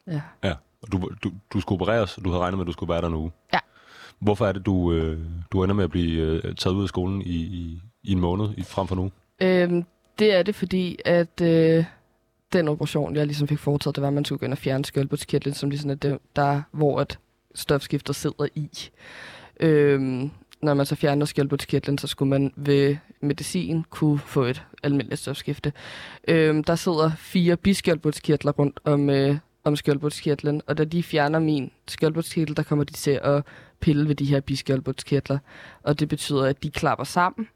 [0.06, 0.54] Ja.
[0.92, 3.08] Du, du, du skulle opereres, og du havde regnet med, at du skulle være der
[3.08, 3.32] en uge.
[3.52, 3.58] Ja.
[4.18, 5.18] Hvorfor er det, du, øh,
[5.52, 8.48] du ender med at blive øh, taget ud af skolen i, i, i en måned
[8.56, 9.10] i, frem for nu?
[9.40, 9.84] Øhm,
[10.18, 11.84] det er det, fordi at øh,
[12.52, 14.84] den operation, jeg ligesom fik foretaget, det var, at man skulle gå ind og fjerne
[14.84, 17.18] skjoldbruskkirtlen, som ligesom er det, der, hvor at
[17.54, 18.70] stofskifter sidder i.
[19.60, 20.30] Øhm,
[20.62, 25.72] når man så fjerner skjoldbruskkirtlen, så skulle man ved medicin kunne få et almindeligt stofskifte.
[26.28, 29.36] Øhm, der sidder fire biskjoldbruskkirtler rundt om, øh,
[29.70, 33.44] om skjoldbruskkirtlen, og da de fjerner min skjoldbruskkirtel, der kommer de til at
[33.80, 35.38] pille ved de her biskjoldbruskkirtler,
[35.82, 37.48] og det betyder, at de klapper sammen,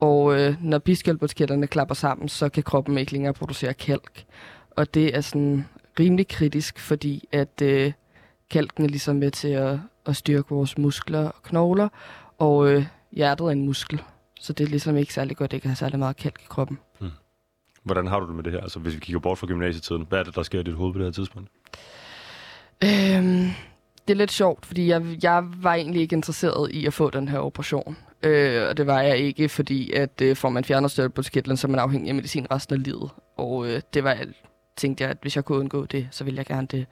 [0.00, 4.24] og øh, når biskjoldbruskkirtlerne klapper sammen, så kan kroppen ikke længere producere kalk.
[4.70, 5.64] Og det er sådan
[6.00, 7.92] rimelig kritisk, fordi at øh,
[8.50, 11.88] kalken er ligesom med til at, at styrke vores muskler og knogler,
[12.38, 14.02] og øh, hjertet er en muskel.
[14.40, 16.78] Så det er ligesom ikke særlig godt, at ikke har særlig meget kalk i kroppen.
[17.00, 17.10] Hmm.
[17.82, 18.60] Hvordan har du det med det her?
[18.60, 20.92] Altså, hvis vi kigger bort fra gymnasietiden, hvad er det, der sker i dit hoved
[20.92, 21.48] på det her tidspunkt?
[22.84, 23.50] Øhm,
[24.08, 27.28] det er lidt sjovt, fordi jeg, jeg var egentlig ikke interesseret i at få den
[27.28, 27.96] her operation.
[28.22, 31.70] Øh, og det var jeg ikke, fordi at øh, får man fjerner støvlebudskirtlen, så er
[31.70, 33.10] man afhængig af medicin resten af livet.
[33.36, 34.36] Og øh, det var, alt.
[34.76, 36.86] tænkte jeg, at hvis jeg kunne undgå det, så ville jeg gerne det.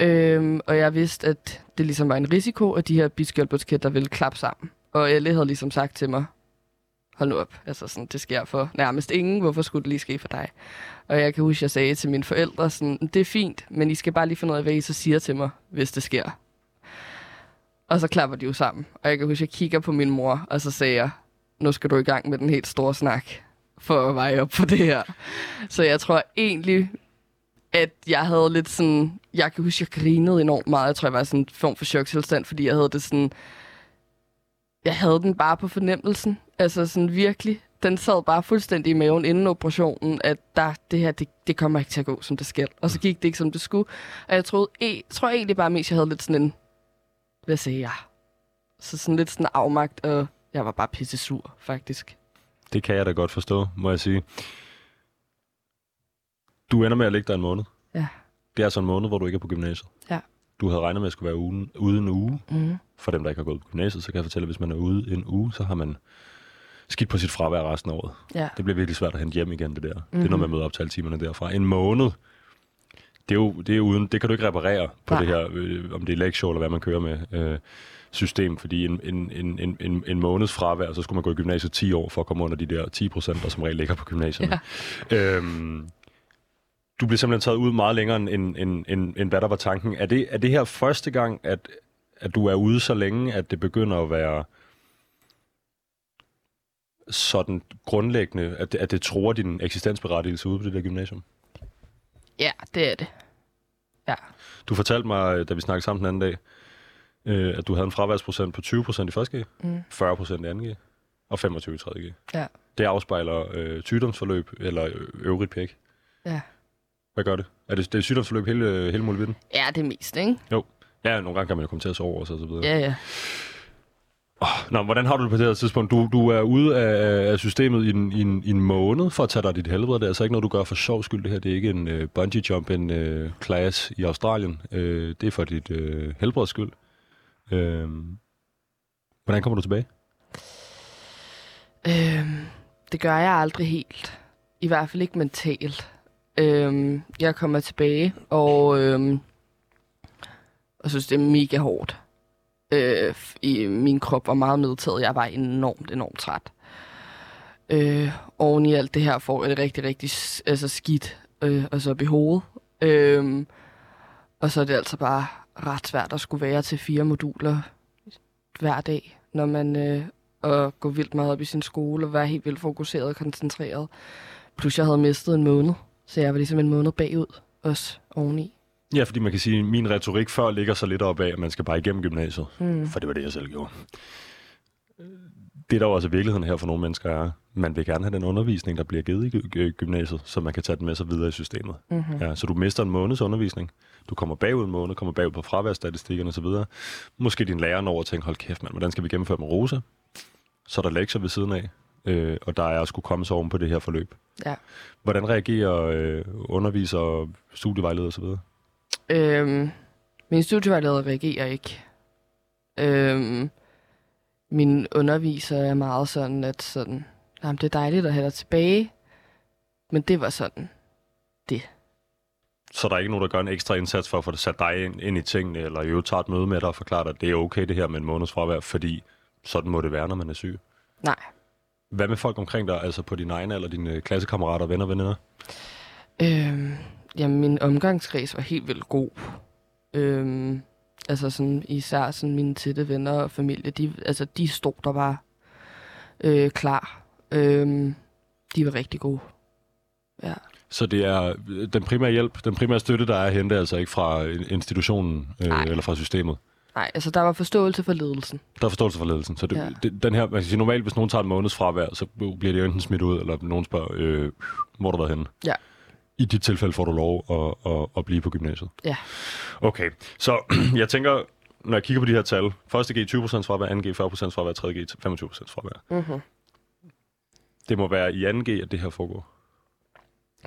[0.00, 4.08] Øhm, og jeg vidste, at det ligesom var en risiko, at de her biskjoldbruskkirtler ville
[4.08, 4.70] klappe sammen.
[4.92, 6.24] Og Elle havde ligesom sagt til mig,
[7.16, 10.18] hold nu op, altså sådan, det sker for nærmest ingen, hvorfor skulle det lige ske
[10.18, 10.48] for dig?
[11.08, 13.94] Og jeg kan huske, jeg sagde til mine forældre, sådan, det er fint, men I
[13.94, 16.38] skal bare lige finde ud af, hvad I så siger til mig, hvis det sker.
[17.88, 18.86] Og så klapper de jo sammen.
[18.94, 21.10] Og jeg kan huske, jeg kigger på min mor, og så sagde jeg,
[21.60, 23.24] nu skal du i gang med den helt store snak,
[23.78, 25.02] for at veje op på det her.
[25.68, 26.90] Så jeg tror egentlig,
[27.72, 29.20] at jeg havde lidt sådan...
[29.34, 30.86] Jeg kan huske, jeg grinede enormt meget.
[30.86, 33.32] Jeg tror, jeg var sådan en form for choktilstand, fordi jeg havde det sådan...
[34.86, 36.38] Jeg havde den bare på fornemmelsen.
[36.58, 37.60] Altså sådan virkelig.
[37.82, 41.78] Den sad bare fuldstændig i maven inden operationen, at der, det her, det, det kommer
[41.78, 42.68] ikke til at gå, som det skal.
[42.80, 43.88] Og så gik det ikke, som det skulle.
[44.28, 46.52] Og jeg troede, jeg tror egentlig bare mest, jeg havde lidt sådan en...
[47.44, 47.92] Hvad sagde jeg?
[48.80, 52.16] Så sådan lidt sådan afmagt, og jeg var bare pisse sur, faktisk.
[52.72, 54.22] Det kan jeg da godt forstå, må jeg sige.
[56.72, 57.64] Du ender med at ligge der en måned.
[57.94, 58.06] Ja.
[58.56, 59.88] Det er altså en måned, hvor du ikke er på gymnasiet.
[60.10, 60.20] Ja.
[60.60, 62.40] Du havde regnet med at skulle være ude, ude en uge.
[62.50, 62.76] Mm.
[62.98, 64.70] For dem, der ikke har gået på gymnasiet, så kan jeg fortælle, at hvis man
[64.70, 65.96] er ude en uge, så har man
[66.88, 68.12] skidt på sit fravær resten af året.
[68.34, 68.48] Ja.
[68.56, 69.88] Det bliver virkelig svært at hente hjem igen, det der.
[69.94, 70.04] Mm-hmm.
[70.10, 70.30] Det er Mhm.
[70.30, 71.52] når man møder op til alle timerne derfra.
[71.54, 72.04] En måned,
[73.28, 75.20] det, er jo, det, er uden, det kan du ikke reparere på Nej.
[75.20, 77.58] det her, øh, om det er lektier eller hvad man kører med, øh,
[78.10, 78.56] system.
[78.56, 81.72] Fordi en, en, en, en, en, en måneds fravær, så skulle man gå i gymnasiet
[81.72, 84.04] 10 år for at komme under de der 10 procent, der som regel ligger på
[84.04, 84.60] gymnasierne.
[85.10, 85.36] Ja.
[85.36, 85.88] Øhm,
[87.00, 88.56] du bliver simpelthen taget ud meget længere, end, end,
[88.88, 89.94] end, end, hvad der var tanken.
[89.94, 91.68] Er det, er det her første gang, at,
[92.16, 94.44] at du er ude så længe, at det begynder at være
[97.10, 101.22] sådan grundlæggende, at det, at det tror din eksistensberettigelse ude på det der gymnasium?
[102.38, 103.06] Ja, det er det.
[104.08, 104.14] Ja.
[104.66, 106.36] Du fortalte mig, da vi snakkede sammen den anden dag,
[107.24, 109.80] øh, at du havde en fraværsprocent på 20% i første G, Mm.
[109.90, 110.76] 40% i anden G
[111.28, 112.14] og 25 i tredje G.
[112.34, 112.46] Ja.
[112.78, 115.76] Det afspejler øh, sygdomsforløb eller øvrigt pæk.
[116.26, 116.40] Ja.
[117.16, 117.46] Hvad gør det?
[117.68, 119.36] Er det, det er sygdomsforløb hele, hele muligheden?
[119.54, 120.36] Ja, det er mest, ikke?
[121.04, 122.64] Ja, nogle gange kan man jo komme til at sove og så videre.
[122.64, 122.94] Ja, ja.
[124.70, 125.90] Nå, hvordan har du det på det her tidspunkt?
[125.90, 129.22] Du, du er ude af, af systemet i en, i, en, i en måned for
[129.22, 129.94] at tage dig dit helbred.
[129.94, 131.22] Det er altså ikke noget, du gør for sjov skyld.
[131.22, 134.62] Det her det er ikke en uh, bungee jump en uh, class i Australien.
[134.72, 136.70] Uh, det er for dit uh, helbreds skyld.
[137.52, 137.58] Uh,
[139.24, 139.86] hvordan kommer du tilbage?
[141.88, 142.46] Øhm,
[142.92, 144.18] det gør jeg aldrig helt.
[144.60, 145.90] I hvert fald ikke mentalt.
[146.38, 149.20] Øhm, jeg kommer tilbage, og, øhm,
[150.78, 152.00] og synes, det er mega hårdt.
[152.72, 155.02] Øh, i, min krop var meget medtaget.
[155.02, 156.52] Jeg var enormt, enormt træt.
[157.68, 160.10] Øh, oven i alt det her får jeg det rigtig, rigtig
[160.46, 162.42] altså skidt, øh, og så op i hovedet.
[162.80, 163.46] Øh,
[164.40, 165.26] og så er det altså bare
[165.66, 167.62] ret svært at skulle være til fire moduler
[168.60, 170.02] hver dag, når man øh,
[170.42, 173.88] og gå vildt meget op i sin skole og være helt vildt fokuseret og koncentreret.
[174.56, 175.74] Plus jeg havde mistet en måned,
[176.06, 178.52] så jeg var ligesom en måned bagud også oveni.
[178.94, 181.38] Ja, fordi man kan sige, at min retorik før ligger så lidt op af, at
[181.38, 182.46] man skal bare igennem gymnasiet.
[182.58, 182.86] Mm.
[182.86, 183.70] For det var det, jeg selv gjorde.
[185.70, 188.14] Det, der jo også er virkeligheden her for nogle mennesker, er, man vil gerne have
[188.14, 190.94] den undervisning, der bliver givet i gy- gy- gymnasiet, så man kan tage den med
[190.94, 191.74] sig videre i systemet.
[191.90, 192.16] Mm-hmm.
[192.20, 193.70] Ja, så du mister en måneds undervisning.
[194.08, 196.46] Du kommer bagud en måned, kommer bagud på fraværsstatistikkerne osv.
[197.18, 199.76] Måske din lærer når og tænker, hold kæft mand, hvordan skal vi gennemføre med Rosa?
[200.68, 201.68] Så er der lektier ved siden af,
[202.06, 204.14] øh, og der er at skulle komme sig oven på det her forløb.
[204.46, 204.54] Ja.
[205.02, 208.24] Hvordan reagerer øh, undervisere, studievejledere osv.?
[209.08, 209.70] Øhm,
[210.28, 211.84] min studievejleder reagerer ikke.
[212.78, 213.50] Øhm,
[214.50, 217.04] min underviser er meget sådan, at sådan,
[217.44, 218.92] jamen, det er dejligt at have dig tilbage.
[219.92, 220.68] Men det var sådan.
[222.72, 224.58] Så der er ikke nogen, der gør en ekstra indsats for at få det sat
[224.58, 227.10] dig ind, ind i tingene, eller øvrigt tager et møde med dig og forklarer dig,
[227.10, 229.02] at det er okay det her med en måneds fravær, fordi
[229.44, 230.58] sådan må det være, når man er syg.
[231.02, 231.16] Nej.
[231.90, 235.14] Hvad med folk omkring dig, altså på dine egne eller dine klassekammerater, venner og veninder?
[236.22, 236.74] Øhm,
[237.18, 239.10] jamen, min omgangskreds var helt vildt god.
[239.94, 240.62] Øhm,
[241.08, 245.16] altså sådan, især sådan mine tætte venner og familie, de, altså, de stod der bare
[246.24, 247.02] øh, klar.
[247.32, 247.94] Øhm,
[248.56, 249.18] de var rigtig gode.
[250.22, 250.34] Ja.
[250.70, 253.76] Så det er øh, den primære hjælp, den primære støtte, der er at hente, altså
[253.76, 256.36] ikke fra institutionen øh, eller fra systemet.
[256.76, 258.40] Nej, altså der var forståelse for ledelsen.
[258.60, 259.36] Der er forståelse for ledelsen.
[259.36, 259.68] Så det, ja.
[259.82, 262.52] Det, den her, man kan sige, normalt, hvis nogen tager en måneds fravær, så bliver
[262.52, 264.32] det jo enten smidt ud, eller nogen spørger, øh,
[264.78, 265.24] hvor har du været henne?
[265.46, 265.54] Ja.
[266.18, 268.70] I dit tilfælde får du lov at, at, at blive på gymnasiet.
[268.84, 268.96] Ja.
[269.60, 271.22] Okay, så jeg tænker,
[271.64, 274.52] når jeg kigger på de her tal, første G 20% fravær, anden G 40% fravær,
[274.52, 274.92] tredje G 25%
[275.48, 275.82] fravær.
[275.90, 276.20] Mm-hmm.
[277.68, 279.28] Det må være i anden G, at det her foregår.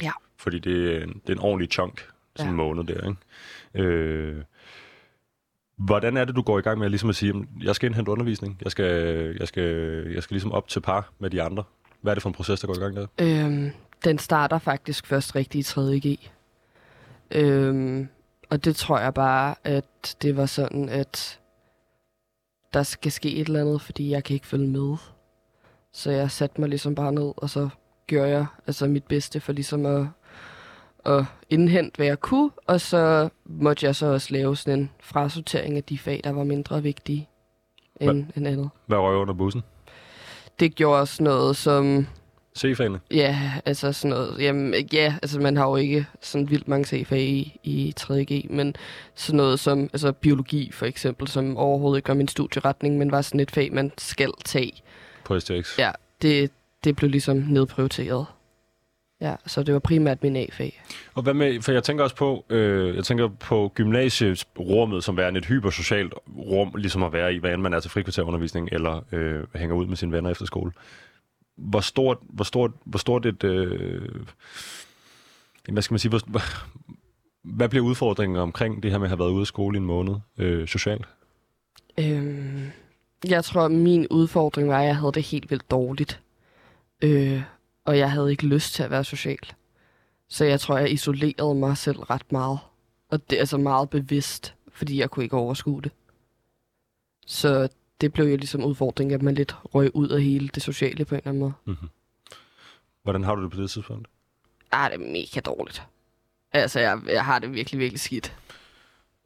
[0.01, 0.11] Ja.
[0.37, 2.63] Fordi det, er en- det er en ordentlig chunk, sådan en Ja.
[2.65, 3.87] måned der, ikke?
[3.89, 4.43] Øh,
[5.79, 8.57] hvordan er det, du går i gang med ligesom at sige, jeg skal indhente undervisning,
[8.63, 8.85] jeg skal,
[9.39, 9.63] jeg skal,
[10.13, 11.63] jeg skal ligesom op til par med de andre?
[12.01, 13.07] Hvad er det for en proces, der går i gang der?
[13.21, 13.71] Øhm,
[14.03, 16.31] den starter faktisk først rigtig i 3.G.
[17.31, 18.07] Øhm,
[18.49, 21.39] og det tror jeg bare, at det var sådan, at
[22.73, 24.97] der skal ske et eller andet, fordi jeg kan ikke følge med.
[25.93, 27.69] Så jeg satte mig ligesom bare ned, og så
[28.07, 30.05] gjorde jeg altså mit bedste for ligesom at,
[31.05, 32.51] at indhente, hvad jeg kunne.
[32.67, 36.43] Og så måtte jeg så også lave sådan en frasortering af de fag, der var
[36.43, 37.29] mindre vigtige
[38.01, 38.69] end, end andet.
[38.85, 39.63] Hvad røg under bussen?
[40.59, 42.07] Det gjorde også noget som
[42.57, 42.99] C-fagene?
[43.11, 44.39] Ja, altså sådan noget.
[44.39, 48.75] Jamen, ja, altså man har jo ikke sådan vildt mange C-fag i, i 3.G, men
[49.15, 53.21] sådan noget som altså biologi for eksempel, som overhovedet ikke var min studieretning, men var
[53.21, 54.83] sådan et fag, man skal tage.
[55.25, 55.79] På STX?
[55.79, 56.51] Ja, det,
[56.83, 58.25] det blev ligesom nedprioriteret.
[59.21, 60.83] Ja, så det var primært min A-fag.
[61.13, 65.37] Og hvad med, for jeg tænker også på, øh, jeg tænker på gymnasierummet som værende
[65.37, 69.43] et hypersocialt rum, ligesom at være i, hvad end man er til frikvarterundervisning, eller øh,
[69.55, 70.71] hænger ud med sine venner efter skole.
[71.57, 74.09] Hvor stort, hvor stort, hvor stort et, øh,
[75.69, 76.41] hvad skal man sige, hvor,
[77.43, 79.85] hvad bliver udfordringen omkring det her med at have været ude af skole i en
[79.85, 81.05] måned øh, socialt?
[81.99, 82.71] Øhm,
[83.27, 86.21] jeg tror, min udfordring var, at jeg havde det helt vildt dårligt.
[87.03, 87.41] Øh,
[87.89, 89.53] og jeg havde ikke lyst til at være social.
[90.27, 92.59] Så jeg tror, jeg isolerede mig selv ret meget.
[93.09, 95.91] Og det er altså meget bevidst, fordi jeg kunne ikke overskue det.
[97.25, 97.69] Så
[98.01, 101.15] det blev jo ligesom udfordringen, at man lidt røg ud af hele det sociale på
[101.15, 101.53] en eller anden måde.
[101.65, 101.89] Mm-hmm.
[103.03, 104.07] Hvordan har du det på det tidspunkt?
[104.71, 105.83] Ah, det er mega dårligt.
[106.51, 108.35] Altså, jeg, jeg har det virkelig, virkelig skidt.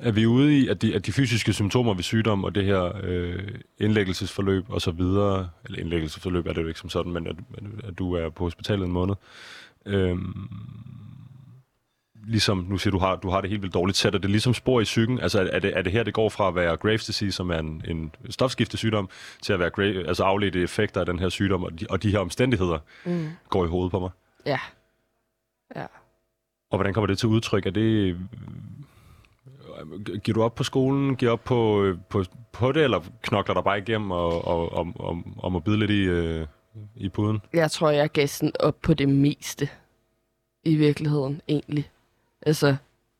[0.03, 2.91] Er vi ude i, at de, at de fysiske symptomer ved sygdom og det her
[3.03, 7.35] øh, indlæggelsesforløb og så videre, eller indlæggelsesforløb er det jo ikke som sådan, men at,
[7.83, 9.15] at du er på hospitalet en måned,
[9.85, 10.17] øh,
[12.27, 14.81] ligesom, nu siger du, har, du har det helt vildt dårligt, sætter det ligesom spor
[14.81, 15.19] i psyken?
[15.19, 17.59] Altså er det, er det her, det går fra at være Graves disease, som er
[17.59, 19.09] en, en stofskiftesygdom,
[19.41, 22.11] til at være gra- altså afledte effekter af den her sygdom, og de, og de
[22.11, 23.27] her omstændigheder Mm.
[23.49, 24.09] går i hovedet på mig?
[24.45, 24.59] Ja.
[25.75, 25.85] Ja.
[26.71, 27.65] Og hvordan kommer det til udtryk?
[27.65, 28.17] Er det...
[30.23, 31.15] Giver du op på skolen?
[31.15, 34.87] Giver op på, øh, på, på det, eller knokler der bare igennem og, og, og,
[34.95, 36.47] og, og må bide lidt i, øh,
[36.95, 37.41] i puden?
[37.53, 39.69] Jeg tror, jeg gav sådan op på det meste.
[40.63, 41.89] I virkeligheden, egentlig.
[42.41, 42.75] Altså,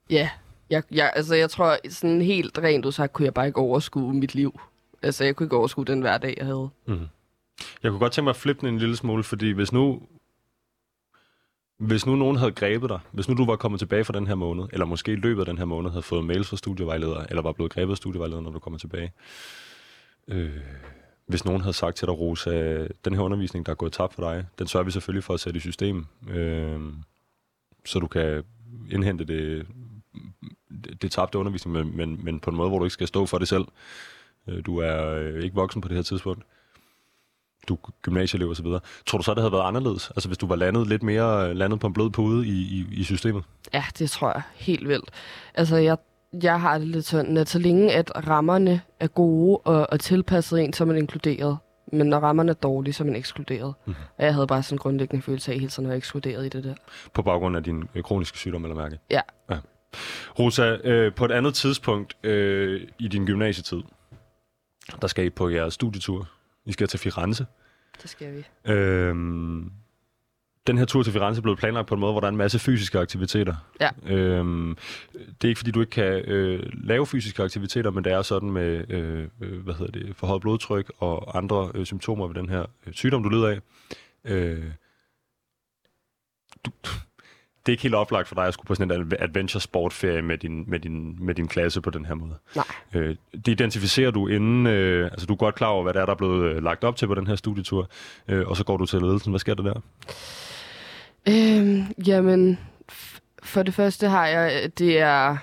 [0.10, 0.30] ja.
[0.70, 4.36] Jeg, jeg, altså, jeg tror, sådan helt rent udsagt, kunne jeg bare ikke overskue mit
[4.36, 4.60] liv.
[5.02, 6.70] Altså, jeg kunne ikke overskue den hverdag, jeg havde.
[6.86, 7.08] Mm.
[7.84, 10.02] Jeg kunne godt tænke mig at flippe den en lille smule, fordi hvis nu...
[11.88, 14.36] Hvis nu nogen havde grebet dig, hvis nu du var kommet tilbage fra den her
[14.36, 17.41] måned, eller måske i løbet af den her måned havde fået mails fra studievejledere, eller
[17.41, 19.12] var blevet grebet af studievejledere, når du kommer tilbage.
[20.28, 20.60] Øh,
[21.28, 24.32] hvis nogen havde sagt til dig, Rosa, den her undervisning, der er gået tabt for
[24.32, 26.80] dig, den sørger vi selvfølgelig for at sætte i system, øh,
[27.86, 28.43] så du kan
[28.91, 29.67] indhente det,
[31.02, 33.38] det, tabte undervisning, men, men, men på en måde, hvor du ikke skal stå for
[33.38, 33.65] det selv.
[34.48, 36.43] Øh, du er øh, ikke voksen på det her tidspunkt
[37.67, 38.80] du er gymnasieelev og så videre.
[39.06, 40.10] Tror du så, det havde været anderledes?
[40.10, 43.04] Altså hvis du var landet lidt mere landet på en blød pude i, i, i
[43.04, 43.43] systemet?
[43.73, 45.10] Ja, det tror jeg helt vildt.
[45.56, 45.97] Altså jeg,
[46.43, 50.62] jeg har det lidt sådan, at så længe at rammerne er gode og, og tilpasset
[50.62, 51.58] en, så er man inkluderet.
[51.91, 53.73] Men når rammerne er dårlige, så er man ekskluderet.
[53.86, 53.95] Mm.
[54.17, 56.49] Og jeg havde bare sådan en grundlæggende følelse af, at hele tiden var ekskluderet i
[56.49, 56.73] det der.
[57.13, 58.99] På baggrund af din øh, kroniske sygdom, eller mærke?
[59.12, 59.21] Ja.
[59.49, 59.58] ja.
[60.39, 63.82] Rosa, øh, på et andet tidspunkt øh, i din gymnasietid,
[65.02, 66.28] der skal I på jeres studietur.
[66.65, 67.45] I skal til Firenze.
[68.02, 68.71] Det skal vi.
[68.71, 69.71] Øhm,
[70.67, 72.60] den her tur til Firenze blevet planlagt på en måde, hvor der er en masse
[72.60, 73.56] fysiske aktiviteter.
[73.82, 73.89] Ja.
[74.06, 74.78] Øhm,
[75.13, 78.52] det er ikke, fordi du ikke kan øh, lave fysiske aktiviteter, men det er sådan
[78.52, 82.65] med øh, øh hvad hedder det, forhøjet blodtryk og andre øh, symptomer ved den her
[82.88, 83.60] øh, sygdom, du lider af.
[84.26, 84.71] Øh,
[86.65, 86.71] du,
[87.65, 90.21] det er ikke helt oplagt for dig at skulle på sådan en adventure sport ferie
[90.21, 92.36] med din, med din, med din klasse på den her måde.
[92.56, 92.65] Nej.
[92.93, 96.06] Øh, det identificerer du inden, øh, altså du er godt klar over, hvad det er,
[96.06, 97.89] der er blevet øh, lagt op til på den her studietur,
[98.28, 99.32] øh, og så går du til ledelsen.
[99.32, 99.82] Hvad sker der der?
[101.30, 102.60] Øhm, jamen,
[103.43, 105.38] for det første har jeg, det er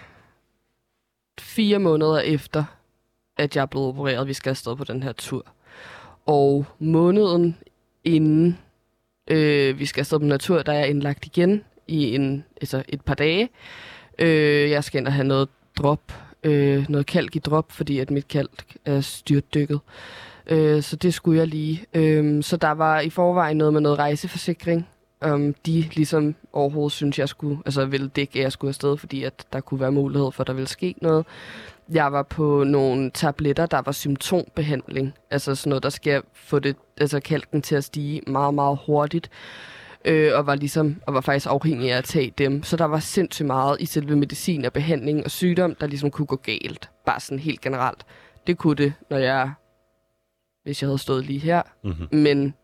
[1.40, 2.64] fire måneder efter,
[3.36, 5.46] at jeg er blevet opereret, vi skal afsted på den her tur.
[6.26, 7.56] Og måneden
[8.04, 8.58] inden
[9.30, 12.44] øh, vi skal afsted på den her tur, der er jeg indlagt igen i en,
[12.60, 13.48] altså et par dage.
[14.18, 15.48] Øh, jeg skal ind og have noget
[15.78, 19.80] drop, øh, noget kalk i drop, fordi at mit kalk er styrtdykket.
[20.46, 21.84] Øh, så det skulle jeg lige.
[21.94, 24.88] Øh, så der var i forvejen noget med noget rejseforsikring,
[25.20, 29.24] om de ligesom overhovedet synes, jeg skulle, altså ville dække, at jeg skulle afsted, fordi
[29.24, 31.26] at der kunne være mulighed for, at der ville ske noget.
[31.92, 35.14] Jeg var på nogle tabletter, der var symptombehandling.
[35.30, 39.30] Altså sådan noget, der skal få det, altså kalken til at stige meget, meget hurtigt
[40.04, 42.62] øh, og var ligesom og var faktisk afhængig af at tage dem.
[42.62, 46.26] Så der var sindssygt meget i selve medicin og behandling og sygdom, der ligesom kunne
[46.26, 46.90] gå galt.
[47.06, 48.06] Bare sådan helt generelt.
[48.46, 49.52] Det kunne det, når jeg,
[50.64, 51.62] hvis jeg havde stået lige her.
[51.84, 52.08] Mm-hmm.
[52.18, 52.54] Men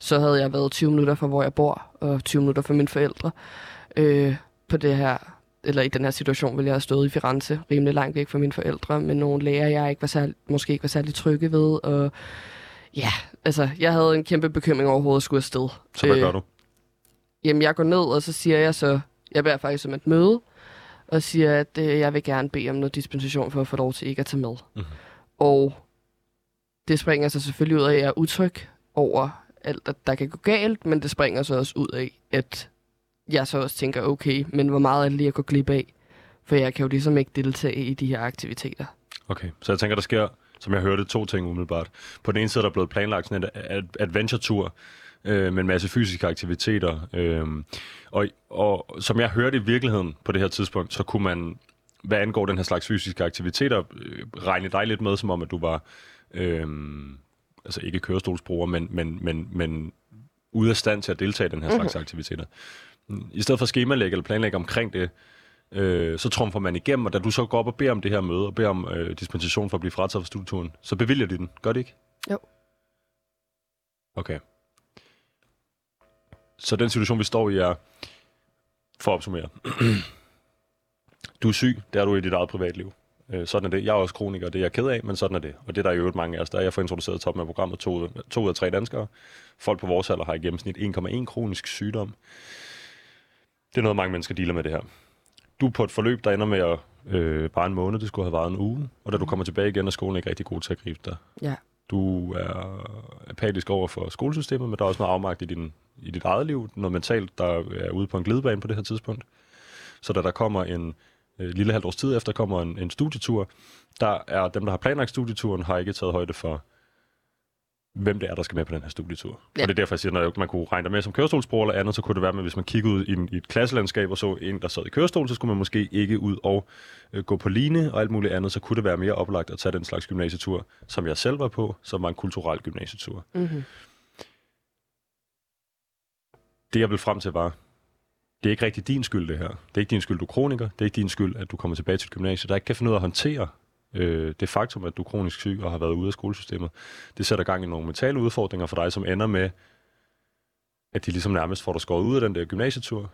[0.00, 2.88] så havde jeg været 20 minutter fra, hvor jeg bor, og 20 minutter fra mine
[2.88, 3.30] forældre.
[3.96, 4.36] Øh,
[4.68, 5.18] på det her,
[5.64, 8.38] eller i den her situation ville jeg have stået i Firenze, rimelig langt væk fra
[8.38, 11.84] mine forældre, med nogle læger, jeg ikke var særlig, måske ikke var særlig trygge ved,
[11.84, 12.12] og
[12.96, 13.08] ja,
[13.44, 15.68] altså, jeg havde en kæmpe bekymring overhovedet at skulle afsted.
[15.96, 16.40] Så hvad øh, gør du?
[17.44, 19.00] Jamen, jeg går ned, og så siger jeg så,
[19.34, 20.40] jeg beder faktisk om et møde,
[21.08, 23.92] og siger, at øh, jeg vil gerne bede om noget dispensation for at få lov
[23.92, 24.50] til ikke at tage med.
[24.74, 24.84] Mm-hmm.
[25.38, 25.74] Og
[26.88, 28.54] det springer så selvfølgelig ud af, at jeg er utryg
[28.94, 32.68] over alt, at der kan gå galt, men det springer så også ud af, at
[33.28, 35.94] jeg så også tænker, okay, men hvor meget er det lige at gå glip af?
[36.44, 38.84] For jeg kan jo ligesom ikke deltage i de her aktiviteter.
[39.28, 40.28] Okay, så jeg tænker, der sker,
[40.60, 41.90] som jeg hørte, to ting umiddelbart.
[42.22, 44.74] På den ene side er der blevet planlagt sådan en adventure-tur,
[45.24, 47.08] øh, med en masse fysiske aktiviteter.
[47.12, 47.46] Øh,
[48.10, 51.58] og, og som jeg hørte i virkeligheden på det her tidspunkt, så kunne man,
[52.04, 55.50] hvad angår den her slags fysiske aktiviteter, øh, regne dig lidt med, som om at
[55.50, 55.84] du var,
[56.34, 56.66] øh,
[57.64, 59.92] altså ikke kørestolsbruger, men, men, men, men
[60.52, 62.02] ude af stand til at deltage i den her slags mm-hmm.
[62.02, 62.44] aktiviteter.
[63.32, 65.10] I stedet for skemalægge eller planlægge omkring det,
[65.72, 68.10] øh, så trumfer man igennem, og da du så går op og beder om det
[68.10, 71.26] her møde, og beder om øh, dispensation for at blive frataget fra studieturen, så bevilger
[71.26, 71.50] de den.
[71.62, 71.94] Gør det ikke?
[72.30, 72.38] Jo.
[74.16, 74.38] Okay.
[76.58, 77.74] Så den situation, vi står i, er,
[79.00, 79.48] for at opsummere,
[81.42, 82.92] du er syg, det er du i dit eget privatliv.
[83.32, 83.84] Øh, sådan er det.
[83.84, 85.54] Jeg er også kroniker, det er jeg ked af, men sådan er det.
[85.66, 86.50] Og det er der i øvrigt mange af os.
[86.50, 89.06] Der er jeg får introduceret toppen af programmet to, to ud af tre danskere.
[89.58, 92.14] Folk på vores alder har i gennemsnit 1,1 kronisk sygdom.
[93.70, 94.80] Det er noget, mange mennesker dealer med det her.
[95.60, 96.78] Du er på et forløb, der ender med at
[97.14, 98.88] øh, bare en måned, det skulle have været en uge.
[99.04, 101.16] Og da du kommer tilbage igen, er skolen ikke rigtig god til at gribe dig.
[101.42, 101.54] Ja.
[101.90, 102.82] Du er
[103.30, 106.46] apatisk over for skolesystemet, men der er også noget afmagt i, din, i dit eget
[106.46, 106.70] liv.
[106.74, 109.24] Noget mentalt, der er ude på en glidebane på det her tidspunkt.
[110.02, 110.94] Så da der kommer en
[111.38, 113.50] øh, lille halvt års tid efter, kommer en, en studietur,
[114.00, 116.64] der er dem, der har planlagt studieturen, har ikke taget højde for
[117.94, 119.40] hvem det er, der skal med på den her studietur.
[119.56, 119.62] Ja.
[119.62, 121.80] Og det er derfor, jeg siger, når man kunne regne dig med som kørestolsbruger eller
[121.80, 124.10] andet, så kunne det være, at hvis man kiggede ud i, en, i et klasselandskab
[124.10, 126.68] og så en, der sad i kørestol, så skulle man måske ikke ud og
[127.12, 129.58] øh, gå på line og alt muligt andet, så kunne det være mere oplagt at
[129.58, 133.24] tage den slags gymnasietur, som jeg selv var på, som var en kulturel gymnasietur.
[133.34, 133.64] Mm-hmm.
[136.72, 137.54] Det, jeg vil frem til, var,
[138.42, 139.48] det er ikke rigtig din skyld, det her.
[139.48, 140.68] Det er ikke din skyld, du er kroniker.
[140.68, 142.76] Det er ikke din skyld, at du kommer tilbage til et gymnasie, der ikke kan
[142.76, 143.48] finde ud af at håndtere
[143.94, 146.70] øh, det faktum, at du er kronisk syg og har været ude af skolesystemet,
[147.18, 149.50] det sætter gang i nogle mentale udfordringer for dig, som ender med
[150.92, 153.12] at de ligesom nærmest får dig skåret ud af den der gymnasietur.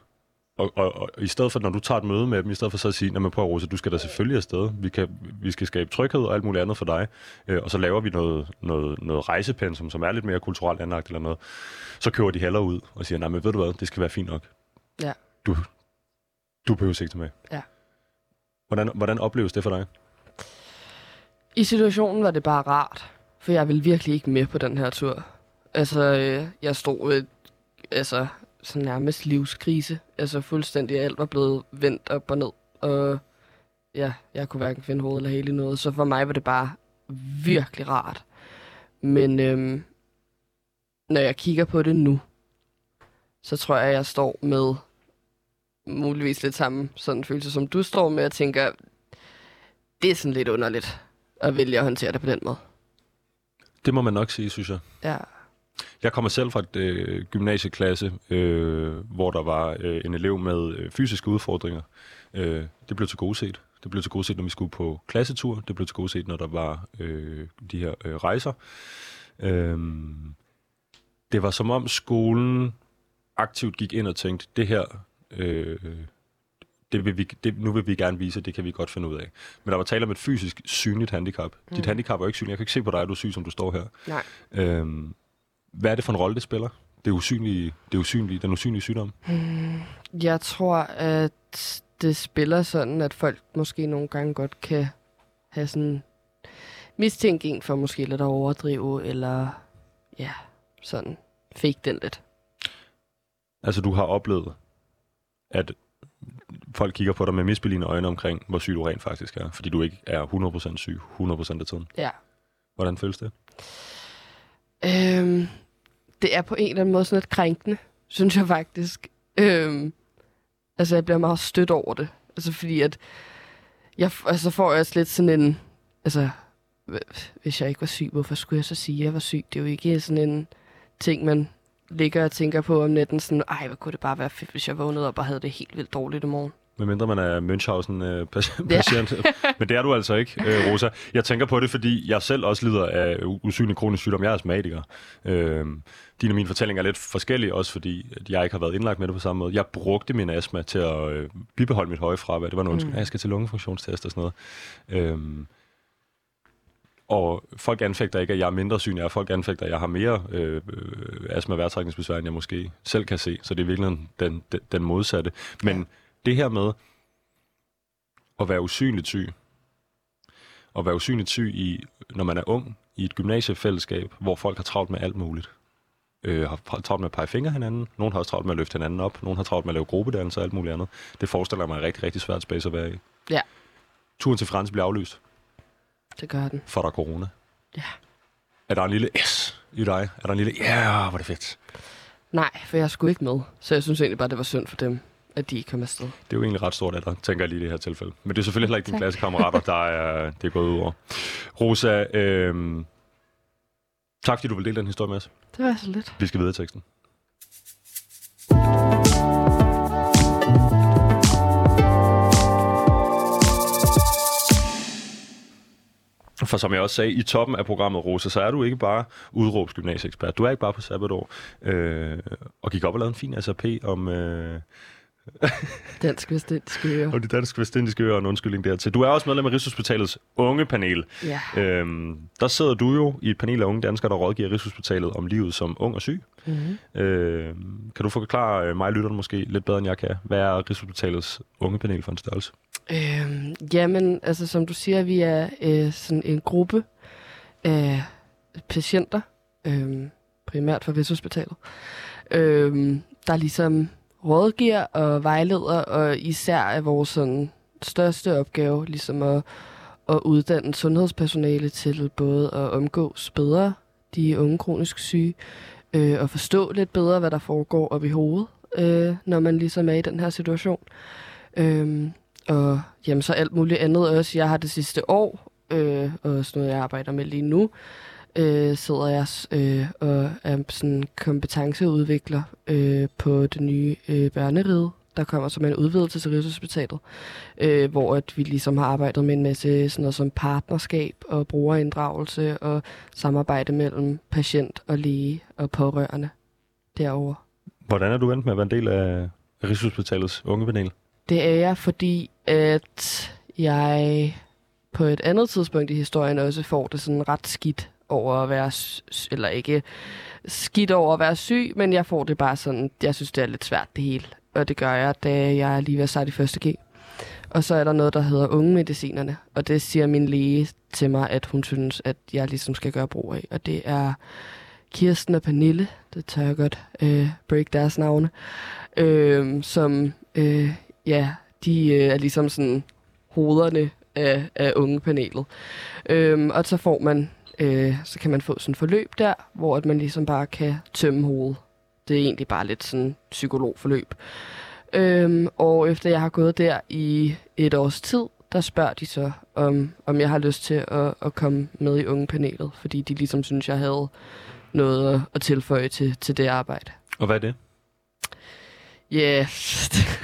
[0.59, 2.71] Og, og, og i stedet for, når du tager et møde med dem, i stedet
[2.71, 4.71] for så at sige, når man prøver Rosa, du skal da selvfølgelig afsted.
[4.79, 5.09] Vi, kan,
[5.41, 7.07] vi skal skabe tryghed og alt muligt andet for dig.
[7.49, 11.07] Øh, og så laver vi noget, noget, noget rejsepensum, som er lidt mere kulturelt anlagt
[11.07, 11.39] eller noget.
[12.01, 14.11] Så kører de heller ud og siger, nej, men ved du hvad, det skal være
[14.11, 14.43] fint nok.
[15.03, 15.13] Ja.
[15.47, 15.57] Du,
[16.69, 17.29] du behøver ikke med.
[17.53, 17.63] Ja.
[18.69, 19.87] Hvordan, hvordan opleves det for dig?
[21.57, 24.91] I situationen var det bare rart, for jeg ville virkelig ikke med på den her
[24.91, 25.25] tur.
[25.75, 27.27] Altså, øh, jeg stod et,
[27.91, 28.27] altså,
[28.63, 29.99] sådan nærmest livskrise.
[30.19, 32.51] Altså fuldstændig alt var blevet vendt op og ned.
[32.81, 33.19] Og
[33.95, 35.79] ja, jeg kunne hverken finde hovedet eller hele noget.
[35.79, 36.73] Så for mig var det bare
[37.45, 38.25] virkelig rart.
[39.01, 39.85] Men øhm,
[41.09, 42.21] når jeg kigger på det nu,
[43.43, 44.75] så tror jeg, at jeg står med
[45.87, 48.73] muligvis lidt samme sådan følelse, som du står med, og tænker,
[50.03, 51.01] det er sådan lidt underligt
[51.41, 52.57] at vælge at håndtere det på den måde.
[53.85, 54.79] Det må man nok sige, synes jeg.
[55.05, 55.17] Ja.
[56.03, 60.75] Jeg kommer selv fra et øh, gymnasieklasse, øh, hvor der var øh, en elev med
[60.77, 61.81] øh, fysiske udfordringer.
[62.35, 63.61] Øh, det blev til gode set.
[63.83, 65.63] Det blev til gode set, når vi skulle på klassetur.
[65.69, 68.53] Det blev til gode set, når der var øh, de her øh, rejser.
[69.39, 69.79] Øh,
[71.33, 72.75] det var som om skolen
[73.37, 74.85] aktivt gik ind og tænkte, det her,
[75.31, 75.79] øh,
[76.93, 79.17] det vil vi, det, nu vil vi gerne vise, det kan vi godt finde ud
[79.17, 79.31] af.
[79.65, 81.55] Men der var tale om et fysisk synligt handicap.
[81.71, 81.77] Mm.
[81.77, 82.51] Dit handicap er ikke synligt.
[82.51, 83.85] Jeg kan ikke se på dig, at du er syg, som du står her.
[84.07, 84.23] Nej.
[84.53, 84.87] Øh,
[85.73, 86.69] hvad er det for en rolle, det spiller?
[87.05, 89.13] Det usynlige, det usynlige, den usynlige sygdom?
[89.29, 89.81] Mm,
[90.23, 94.87] jeg tror, at det spiller sådan, at folk måske nogle gange godt kan
[95.51, 96.03] have sådan
[96.97, 99.49] mistænking for måske lidt at overdrive, eller
[100.19, 100.33] ja,
[100.83, 101.17] sådan
[101.57, 102.23] fake den lidt.
[103.63, 104.55] Altså, du har oplevet,
[105.51, 105.73] at
[106.75, 109.69] folk kigger på dig med misbeligende øjne omkring, hvor syg du rent faktisk er, fordi
[109.69, 110.27] du ikke er
[110.73, 111.89] 100% syg 100% af tiden.
[111.97, 112.11] Ja.
[112.75, 113.33] Hvordan føles det?
[114.85, 115.49] Øhm,
[116.23, 117.77] det er på en eller anden måde sådan lidt krænkende,
[118.09, 119.09] synes jeg faktisk.
[119.41, 119.93] Øhm,
[120.79, 122.09] altså, jeg bliver meget stødt over det.
[122.37, 122.99] Altså, fordi at
[123.99, 125.61] jeg altså, får jeg lidt sådan en...
[126.05, 126.31] Altså,
[127.43, 129.45] hvis jeg ikke var syg, hvorfor skulle jeg så sige, at jeg var syg?
[129.53, 130.47] Det er jo ikke sådan en
[131.01, 131.49] ting, man
[131.89, 133.21] ligger og tænker på om natten.
[133.21, 135.51] Sådan, ej, hvad kunne det bare være fedt, hvis jeg vågnede op og havde det
[135.51, 136.53] helt vildt dårligt i morgen.
[136.79, 139.13] Medmindre man er Münchhausen-patient.
[139.13, 139.53] Øh, ja.
[139.59, 140.89] Men det er du altså ikke, øh, Rosa.
[141.15, 144.23] Jeg tænker på det, fordi jeg selv også lider af usynlig kronisk sygdom.
[144.23, 144.83] Jeg er astmatiker.
[145.25, 145.67] Øh,
[146.23, 148.99] din og min fortælling er lidt forskellige, også fordi at jeg ikke har været indlagt
[148.99, 149.55] med det på samme måde.
[149.55, 152.49] Jeg brugte min astma til at øh, bibeholde mit høje fravær.
[152.49, 152.95] Det var noget, mm.
[152.95, 154.31] jeg skal til lungefunktionstest og sådan
[154.89, 155.13] noget.
[155.13, 155.19] Øh,
[157.09, 159.87] og folk anfægter ikke, at jeg er mindre syg, jeg Folk anfægter, at jeg har
[159.87, 160.63] mere øh, øh
[161.31, 163.39] astma og end jeg måske selv kan se.
[163.43, 165.33] Så det er virkelig den, den, den modsatte.
[165.65, 165.85] Men ja
[166.27, 166.73] det her med
[168.41, 169.33] at være usynligt syg,
[170.75, 174.65] og være usynligt syg, i, når man er ung, i et gymnasiefællesskab, hvor folk har
[174.65, 175.51] travlt med alt muligt.
[176.23, 178.73] Øh, har travlt med at pege fingre hinanden, nogen har også travlt med at løfte
[178.73, 180.89] hinanden op, nogen har travlt med at lave gruppedannelser og alt muligt andet.
[181.21, 182.99] Det forestiller mig en rigtig, rigtig svært space at være i.
[183.31, 183.41] Ja.
[184.19, 185.21] Turen til Frans bliver aflyst.
[186.21, 186.63] Det gør den.
[186.67, 187.27] For der er corona.
[187.77, 187.83] Ja.
[188.69, 190.09] Er der en lille S i dig?
[190.17, 191.59] Er der en lille, ja, yeah, hvor er det fedt?
[192.33, 193.41] Nej, for jeg skulle ikke med.
[193.61, 195.01] Så jeg synes egentlig bare, det var synd for dem
[195.37, 196.07] at de ikke kom afsted.
[196.07, 198.13] Det er jo egentlig ret stort af dig, tænker jeg lige i det her tilfælde.
[198.25, 200.93] Men det er selvfølgelig heller ikke dine klassekammerater, der er, det er gået ud over.
[201.61, 202.85] Rosa, øh,
[204.25, 205.31] tak fordi du vil dele den historie med os.
[205.57, 206.15] Det var så lidt.
[206.19, 206.83] Vi skal videre i teksten.
[216.47, 219.05] For som jeg også sagde i toppen af programmet, Rosa, så er du ikke bare
[219.33, 220.39] udråbsgymnasieekspert.
[220.39, 221.31] Du er ikke bare på sabbatår.
[221.63, 222.19] Øh,
[222.63, 224.09] og gik op og lavede en fin SAP om...
[224.09, 224.61] Øh,
[226.03, 227.13] Dansk Vestindiske Øer.
[227.13, 228.95] Og de Dansk Vestindiske Øer, en undskyldning dertil.
[228.95, 231.05] Du er også medlem af Rigshospitalets unge panel.
[231.25, 231.41] Ja.
[231.57, 235.27] Øhm, der sidder du jo i et panel af unge danskere, der rådgiver Rigshospitalet om
[235.27, 236.23] livet som ung og syg.
[236.47, 237.01] Mm-hmm.
[237.01, 240.15] Øhm, kan du forklare øh, mig lytterne måske lidt bedre, end jeg kan?
[240.25, 242.53] Hvad er Rigshospitalets unge panel for en størrelse?
[242.93, 246.83] Øhm, jamen, altså som du siger, vi er øh, sådan en gruppe
[247.65, 248.03] af
[248.69, 249.21] patienter,
[249.67, 250.07] øh,
[250.47, 251.55] primært fra Rigshospitalet,
[252.31, 253.89] øh, der ligesom
[254.25, 257.51] rådgiver og vejleder, og især er vores sådan,
[257.83, 259.43] største opgave ligesom at,
[260.09, 263.73] at uddanne sundhedspersonale til både at omgås bedre
[264.15, 265.35] de unge kronisk syge,
[265.93, 268.47] øh, og forstå lidt bedre, hvad der foregår op i hovedet,
[268.79, 270.79] øh, når man ligesom er i den her situation.
[271.57, 272.11] Øh,
[272.49, 274.39] og jamen, så alt muligt andet også.
[274.39, 277.71] Jeg har det sidste år, øh, og også noget, jeg arbejder med lige nu,
[278.39, 285.25] øh, sidder jeg øh, og er sådan kompetenceudvikler øh, på det nye øh, børneride, der
[285.25, 286.99] kommer som en udvidelse til Rigshospitalet,
[287.59, 291.49] øh, hvor at vi ligesom har arbejdet med en masse sådan noget som partnerskab og
[291.49, 292.83] brugerinddragelse og
[293.15, 296.29] samarbejde mellem patient og læge og pårørende
[296.99, 297.35] derovre.
[297.87, 299.29] Hvordan er du endt med at være en del af
[299.65, 300.91] Rigshospitalets ungepanel?
[301.29, 304.35] Det er jeg, fordi at jeg
[304.93, 308.71] på et andet tidspunkt i historien også får det sådan ret skidt over at være,
[309.33, 309.83] eller ikke
[310.47, 313.47] skidt over at være syg, men jeg får det bare sådan, jeg synes, det er
[313.47, 314.25] lidt svært det hele.
[314.55, 316.75] Og det gør jeg, da jeg er lige ved at starte i første G.
[317.51, 321.31] Og så er der noget, der hedder ungemedicinerne, og det siger min læge til mig,
[321.31, 323.45] at hun synes, at jeg ligesom skal gøre brug af.
[323.51, 324.13] Og det er
[324.95, 328.31] Kirsten og Pernille, det tør jeg godt øh, break deres navne,
[328.97, 330.71] øh, som, øh,
[331.07, 331.31] ja,
[331.65, 332.83] de øh, er ligesom sådan
[333.29, 335.45] hovederne af, af ungepanelet.
[336.09, 339.77] Øh, og så får man, øh, så kan man få sådan et forløb der, hvor
[339.77, 341.57] at man ligesom bare kan tømme hovedet.
[342.09, 344.15] Det er egentlig bare lidt sådan psykologforløb.
[344.93, 349.31] Øhm, og efter jeg har gået der i et års tid, der spørger de så,
[349.55, 353.45] om, om jeg har lyst til at, at komme med i ungepanelet, fordi de ligesom
[353.45, 354.09] synes, jeg havde
[354.73, 356.93] noget at, at tilføje til, til det arbejde.
[357.19, 357.55] Og hvad er det?
[359.11, 359.47] Ja,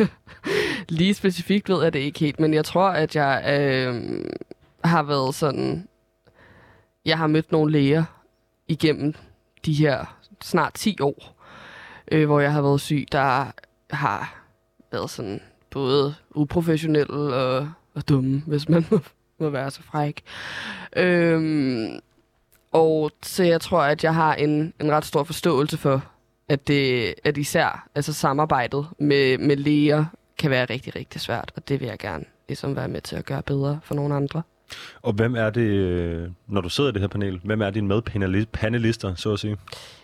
[0.03, 0.09] yeah.
[0.99, 4.25] lige specifikt ved jeg det ikke helt, men jeg tror, at jeg øh,
[4.85, 5.89] har været sådan...
[7.05, 8.05] Jeg har mødt nogle læger
[8.69, 9.15] igennem
[9.67, 11.43] de her snart 10 år,
[12.13, 13.53] øh, hvor jeg har været syg, der
[13.91, 14.45] har
[14.93, 15.41] været sådan
[15.71, 19.01] både uprofessionelle og, og dumme, hvis man må,
[19.39, 20.23] må være så fræk.
[20.97, 22.01] Øhm,
[22.73, 26.05] og så jeg tror, at jeg har en, en ret stor forståelse for,
[26.49, 30.05] at, det, at især altså samarbejdet med, med læger
[30.39, 33.25] kan være rigtig, rigtig svært, og det vil jeg gerne ligesom være med til at
[33.25, 34.43] gøre bedre for nogle andre.
[35.03, 37.89] Og hvem er det, øh, når du sidder i det her panel, hvem er dine
[37.89, 39.57] medpanelister, så at sige?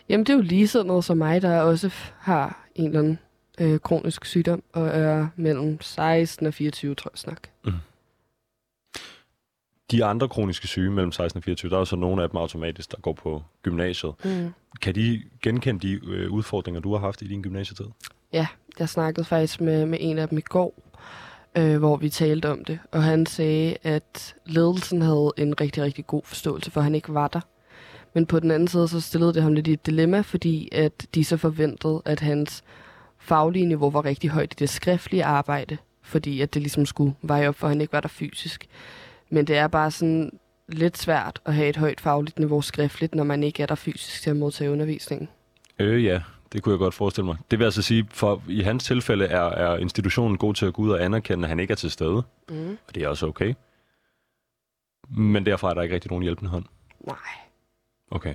[0.09, 3.18] Jamen, det er jo lige sådan noget som mig, der også har en eller anden
[3.61, 7.41] øh, kronisk sygdom, og er mellem 16 og 24, tror jeg snak.
[9.91, 12.37] De andre kroniske syge mellem 16 og 24, der er jo så nogle af dem
[12.37, 14.12] automatisk, der går på gymnasiet.
[14.25, 14.53] Mm.
[14.83, 17.87] Kan de genkende de øh, udfordringer, du har haft i din gymnasietid?
[18.33, 18.47] Ja,
[18.79, 20.75] jeg snakkede faktisk med, med en af dem i går,
[21.59, 26.07] øh, hvor vi talte om det, og han sagde, at ledelsen havde en rigtig, rigtig
[26.07, 27.41] god forståelse for, at han ikke var der.
[28.15, 31.07] Men på den anden side, så stillede det ham lidt i et dilemma, fordi at
[31.15, 32.65] de så forventede, at hans
[33.19, 37.49] faglige niveau var rigtig højt i det skriftlige arbejde, fordi at det ligesom skulle veje
[37.49, 38.67] op, for at han ikke var der fysisk.
[39.31, 40.31] Men det er bare sådan
[40.69, 44.23] lidt svært at have et højt fagligt niveau skriftligt, når man ikke er der fysisk
[44.23, 45.29] til at modtage undervisningen.
[45.79, 46.21] Øh ja,
[46.53, 47.37] det kunne jeg godt forestille mig.
[47.51, 50.83] Det vil altså sige, for i hans tilfælde er, er institutionen god til at gå
[50.83, 52.23] ud og anerkende, at han ikke er til stede.
[52.49, 52.79] Mm.
[52.89, 53.55] Og det er også okay.
[55.17, 56.65] Men derfra er der ikke rigtig nogen hjælpende hånd.
[57.07, 57.17] Nej.
[58.11, 58.35] Okay.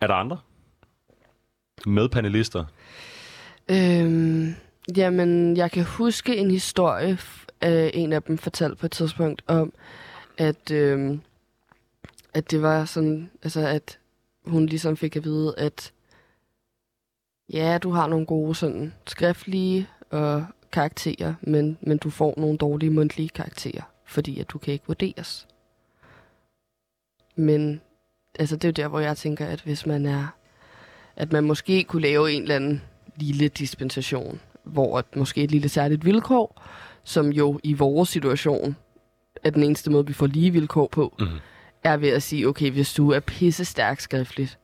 [0.00, 0.38] Er der andre?
[1.86, 2.64] Med panelister?
[3.70, 4.54] Øhm,
[4.96, 7.18] jamen, jeg kan huske en historie,
[7.64, 9.72] øh, en af dem fortalte på et tidspunkt om,
[10.38, 11.20] at, øhm,
[12.34, 13.98] at det var sådan, altså at
[14.44, 15.92] hun ligesom fik at vide, at
[17.52, 22.90] ja, du har nogle gode sådan skriftlige og karakterer, men, men du får nogle dårlige
[22.90, 25.46] mundtlige karakterer, fordi at du kan ikke vurderes.
[27.36, 27.80] Men
[28.38, 30.26] altså, det er jo der, hvor jeg tænker, at hvis man er,
[31.16, 32.82] at man måske kunne lave en eller anden
[33.16, 36.62] lille dispensation, hvor at måske et lille særligt vilkår,
[37.04, 38.76] som jo i vores situation
[39.44, 41.28] er den eneste måde, vi får lige vilkår på, Mhm.
[41.84, 44.58] er ved at sige, okay, hvis du er pisse stærk skriftligt,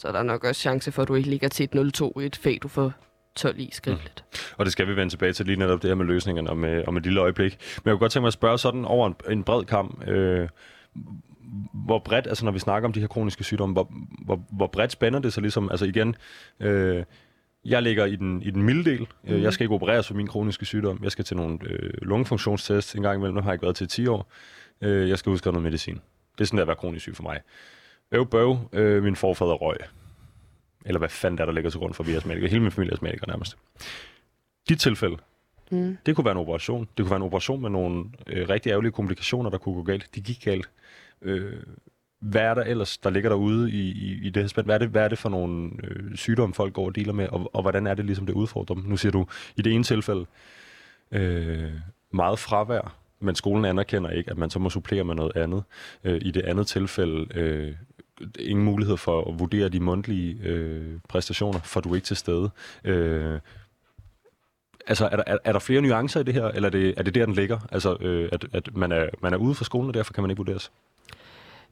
[0.00, 2.26] så er der nok også chance for, at du ikke ligger til et 0-2 i
[2.26, 2.92] et fag, du får
[3.36, 4.24] 12 i skriftligt.
[4.56, 6.84] Og det skal vi vende tilbage til lige netop det her med løsningerne om, øh,
[6.86, 7.52] om et lille øjeblik.
[7.52, 10.08] Men jeg kunne godt tænke mig at spørge sådan over en, en bred kamp.
[10.08, 10.48] Øh,
[11.72, 13.92] hvor bredt, altså når vi snakker om de her kroniske sygdomme, hvor,
[14.24, 15.70] hvor, hvor bredt spænder det så ligesom?
[15.70, 16.16] Altså igen,
[16.60, 17.04] øh,
[17.64, 19.00] jeg ligger i den, i den milde del.
[19.00, 19.32] Mm.
[19.32, 19.42] Mhm.
[19.42, 21.00] Jeg skal ikke opereres for min kroniske sygdom.
[21.02, 23.34] Jeg skal til nogle øh, lungefunktionstests en gang imellem.
[23.34, 24.32] Nu har jeg ikke været til i 10 år.
[24.80, 25.94] Øh, jeg skal udskrive noget medicin.
[26.38, 27.40] Det er sådan der at være kronisk syg for mig.
[28.12, 29.76] Øv bøv, øh, min forfader røg.
[30.84, 32.50] Eller hvad fanden der, der ligger til grund for, at vi er astmatikere.
[32.50, 33.56] Hele min familie er astmatikere nærmest.
[34.68, 35.16] Dit tilfælde,
[35.72, 35.96] Mm.
[36.06, 36.80] det kunne være en operation.
[36.96, 40.14] Det kunne være en operation med nogle øh, rigtig ærgerlige komplikationer, der kunne gå galt.
[40.14, 40.70] De gik galt.
[41.22, 41.52] Øh,
[42.20, 44.66] hvad er der ellers, der ligger derude i, i, i det her spænd?
[44.66, 47.28] Hvad er det, hvad er det for nogle øh, sygdomme, folk går og dealer med,
[47.28, 48.84] og, og hvordan er det ligesom, det udfordrer dem?
[48.84, 50.26] Nu siger du, i det ene tilfælde,
[51.12, 51.70] øh,
[52.10, 55.62] meget fravær, men skolen anerkender ikke, at man så må supplere med noget andet.
[56.04, 57.74] Øh, I det andet tilfælde, øh,
[58.38, 62.50] ingen mulighed for at vurdere de mundtlige øh, præstationer, for du er ikke til stede.
[62.84, 63.38] Øh,
[64.86, 67.02] Altså, er der, er, er der flere nuancer i det her, eller er det, er
[67.02, 67.58] det der, den ligger?
[67.72, 70.30] Altså, øh, at, at man, er, man er ude fra skolen, og derfor kan man
[70.30, 70.72] ikke vurderes?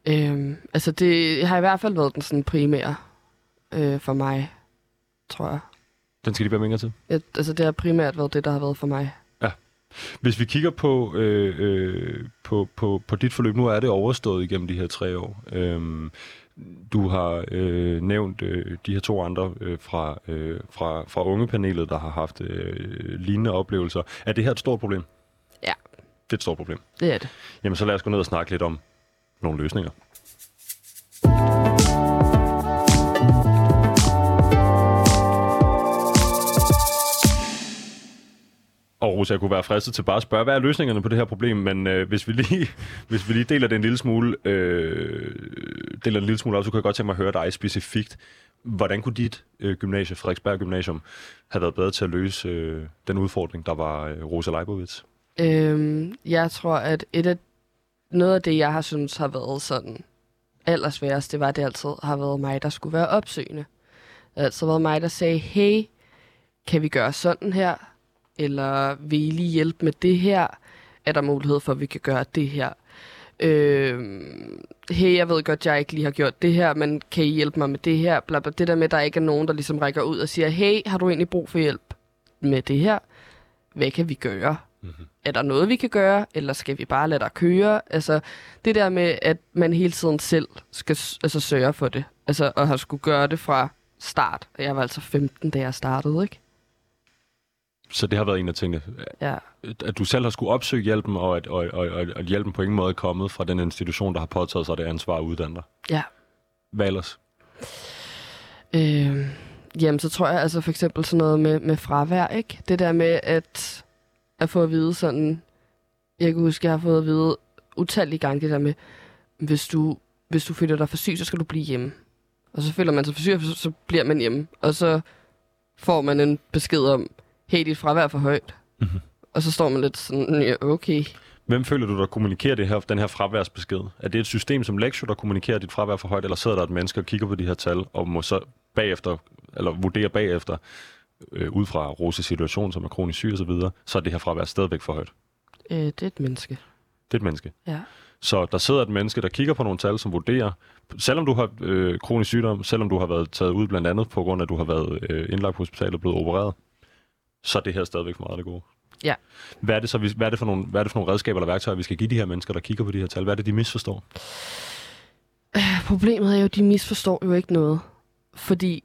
[0.07, 2.95] Øhm, altså, det har i hvert fald været den sådan primære
[3.75, 4.53] øh, for mig,
[5.29, 5.59] tror jeg.
[6.25, 6.93] Den skal de være mindre til.
[7.09, 7.21] jeg.
[7.37, 9.13] Altså, det har primært været det, der har været for mig.
[10.21, 14.45] Hvis vi kigger på, øh, øh, på, på, på dit forløb, nu er det overstået
[14.45, 15.43] igennem de her tre år.
[15.53, 16.11] Øhm,
[16.93, 21.89] Du har øh, nævnt øh, de her to andre øh, fra, øh, fra, fra ungepanelet,
[21.89, 24.03] der har haft øh, lignende oplevelser.
[24.27, 25.03] Er det her et stort problem?
[25.63, 25.73] Ja.
[25.97, 26.79] Det er et stort problem.
[27.01, 27.29] Det er det.
[27.65, 28.79] Jamen, så lad os gå ned og snakke lidt om
[29.43, 29.91] nogle løsninger.
[39.01, 41.19] Og Rosa, jeg kunne være fristet til bare at spørge, hvad er løsningerne på det
[41.19, 42.69] her problem, men øh, hvis, vi lige,
[43.09, 45.35] hvis vi lige deler det en lille smule, øh,
[46.05, 48.19] deler en lille smule op, så kunne jeg godt tænke mig at høre dig specifikt.
[48.63, 51.01] Hvordan kunne dit øh, gymnasie, Frederiksberg Gymnasium,
[51.49, 55.03] have været bedre til at løse øh, den udfordring, der var øh, Rosa Leibovitz?
[55.41, 57.37] Øhm, jeg tror, at et af,
[58.11, 60.05] noget af det, jeg har synes har været sådan
[60.67, 63.65] allersværest, det var, at det altid har været mig, der skulle være opsøgende.
[64.35, 65.83] Det har altid været mig, der sagde, hey,
[66.67, 67.75] kan vi gøre sådan her?
[68.39, 70.47] Eller vil I lige hjælpe med det her?
[71.07, 72.73] Er der mulighed for, at vi kan gøre det her?
[73.41, 77.29] Øhm, hey, jeg ved godt, jeg ikke lige har gjort det her, men kan I
[77.29, 78.21] hjælpe mig med det her?
[78.21, 78.53] Bla, bla.
[78.59, 80.81] Det der med, at der ikke er nogen, der ligesom rækker ud og siger, hey,
[80.87, 81.95] har du egentlig brug for hjælp
[82.41, 82.99] med det her?
[83.75, 84.57] Hvad kan vi gøre?
[84.83, 85.07] Mm-hmm.
[85.25, 87.81] er der noget, vi kan gøre, eller skal vi bare lade dig køre?
[87.91, 88.21] Altså,
[88.65, 92.69] det der med, at man hele tiden selv skal altså, sørge for det, altså, og
[92.69, 93.69] har skulle gøre det fra
[93.99, 94.49] start.
[94.59, 96.41] Jeg var altså 15, da jeg startede, ikke?
[97.91, 98.83] Så det har været en af tingene.
[99.21, 99.35] Ja.
[99.85, 102.63] At du selv har skulle opsøge hjælpen, og at, og, og, og, at hjælpen på
[102.63, 105.55] ingen måde er kommet fra den institution, der har påtaget sig det ansvar at uddanne
[105.55, 105.63] dig.
[105.91, 106.03] Ja.
[106.73, 107.19] Hvad ellers?
[108.75, 109.27] Øh,
[109.83, 112.61] jamen, så tror jeg altså for eksempel sådan noget med, med fravær, ikke?
[112.69, 113.85] Det der med at,
[114.39, 115.43] at få at vide sådan...
[116.21, 117.37] Jeg kan huske, jeg har fået at vide
[117.77, 118.75] utallige gange det der med,
[119.39, 121.93] hvis du, hvis du føler dig for syg, så skal du blive hjemme.
[122.53, 124.47] Og så føler man sig for syg, så, så bliver man hjemme.
[124.61, 125.01] Og så
[125.77, 127.11] får man en besked om,
[127.49, 128.55] hey, dit fravær er for højt.
[128.81, 129.01] Mhm.
[129.35, 131.05] Og så står man lidt sådan, ja, okay.
[131.47, 133.81] Hvem føler du, der kommunikerer det her, den her fraværsbesked?
[133.99, 136.65] Er det et system som Lexio, der kommunikerer dit fravær for højt, eller sidder der
[136.65, 138.41] et menneske og kigger på de her tal, og må så
[138.75, 139.17] bagefter,
[139.57, 140.57] eller vurdere bagefter,
[141.33, 144.19] øh, ud fra Roses situation, som er kronisk syg osv., så, så er det her
[144.19, 145.09] fravær stadigvæk for højt.
[145.71, 146.59] Øh, det er et menneske.
[147.11, 147.53] Det er et menneske.
[147.67, 147.81] Ja.
[148.21, 150.53] Så der sidder et menneske, der kigger på nogle tal, som vurderer,
[150.99, 154.23] selvom du har øh, kronisk sygdom, selvom du har været taget ud blandt andet på
[154.23, 156.55] grund af, at du har været øh, indlagt på hospitalet og blevet opereret,
[157.49, 158.63] så er det her stadigvæk for meget af det gode.
[159.05, 159.15] Ja.
[159.61, 161.41] Hvad er det, så, hvad er det, for nogle, hvad er det for nogle redskaber
[161.41, 163.23] eller værktøjer, vi skal give de her mennesker, der kigger på de her tal?
[163.23, 164.05] Hvad er det, de misforstår?
[165.87, 167.81] Problemet er jo, at de misforstår jo ikke noget.
[168.35, 168.85] Fordi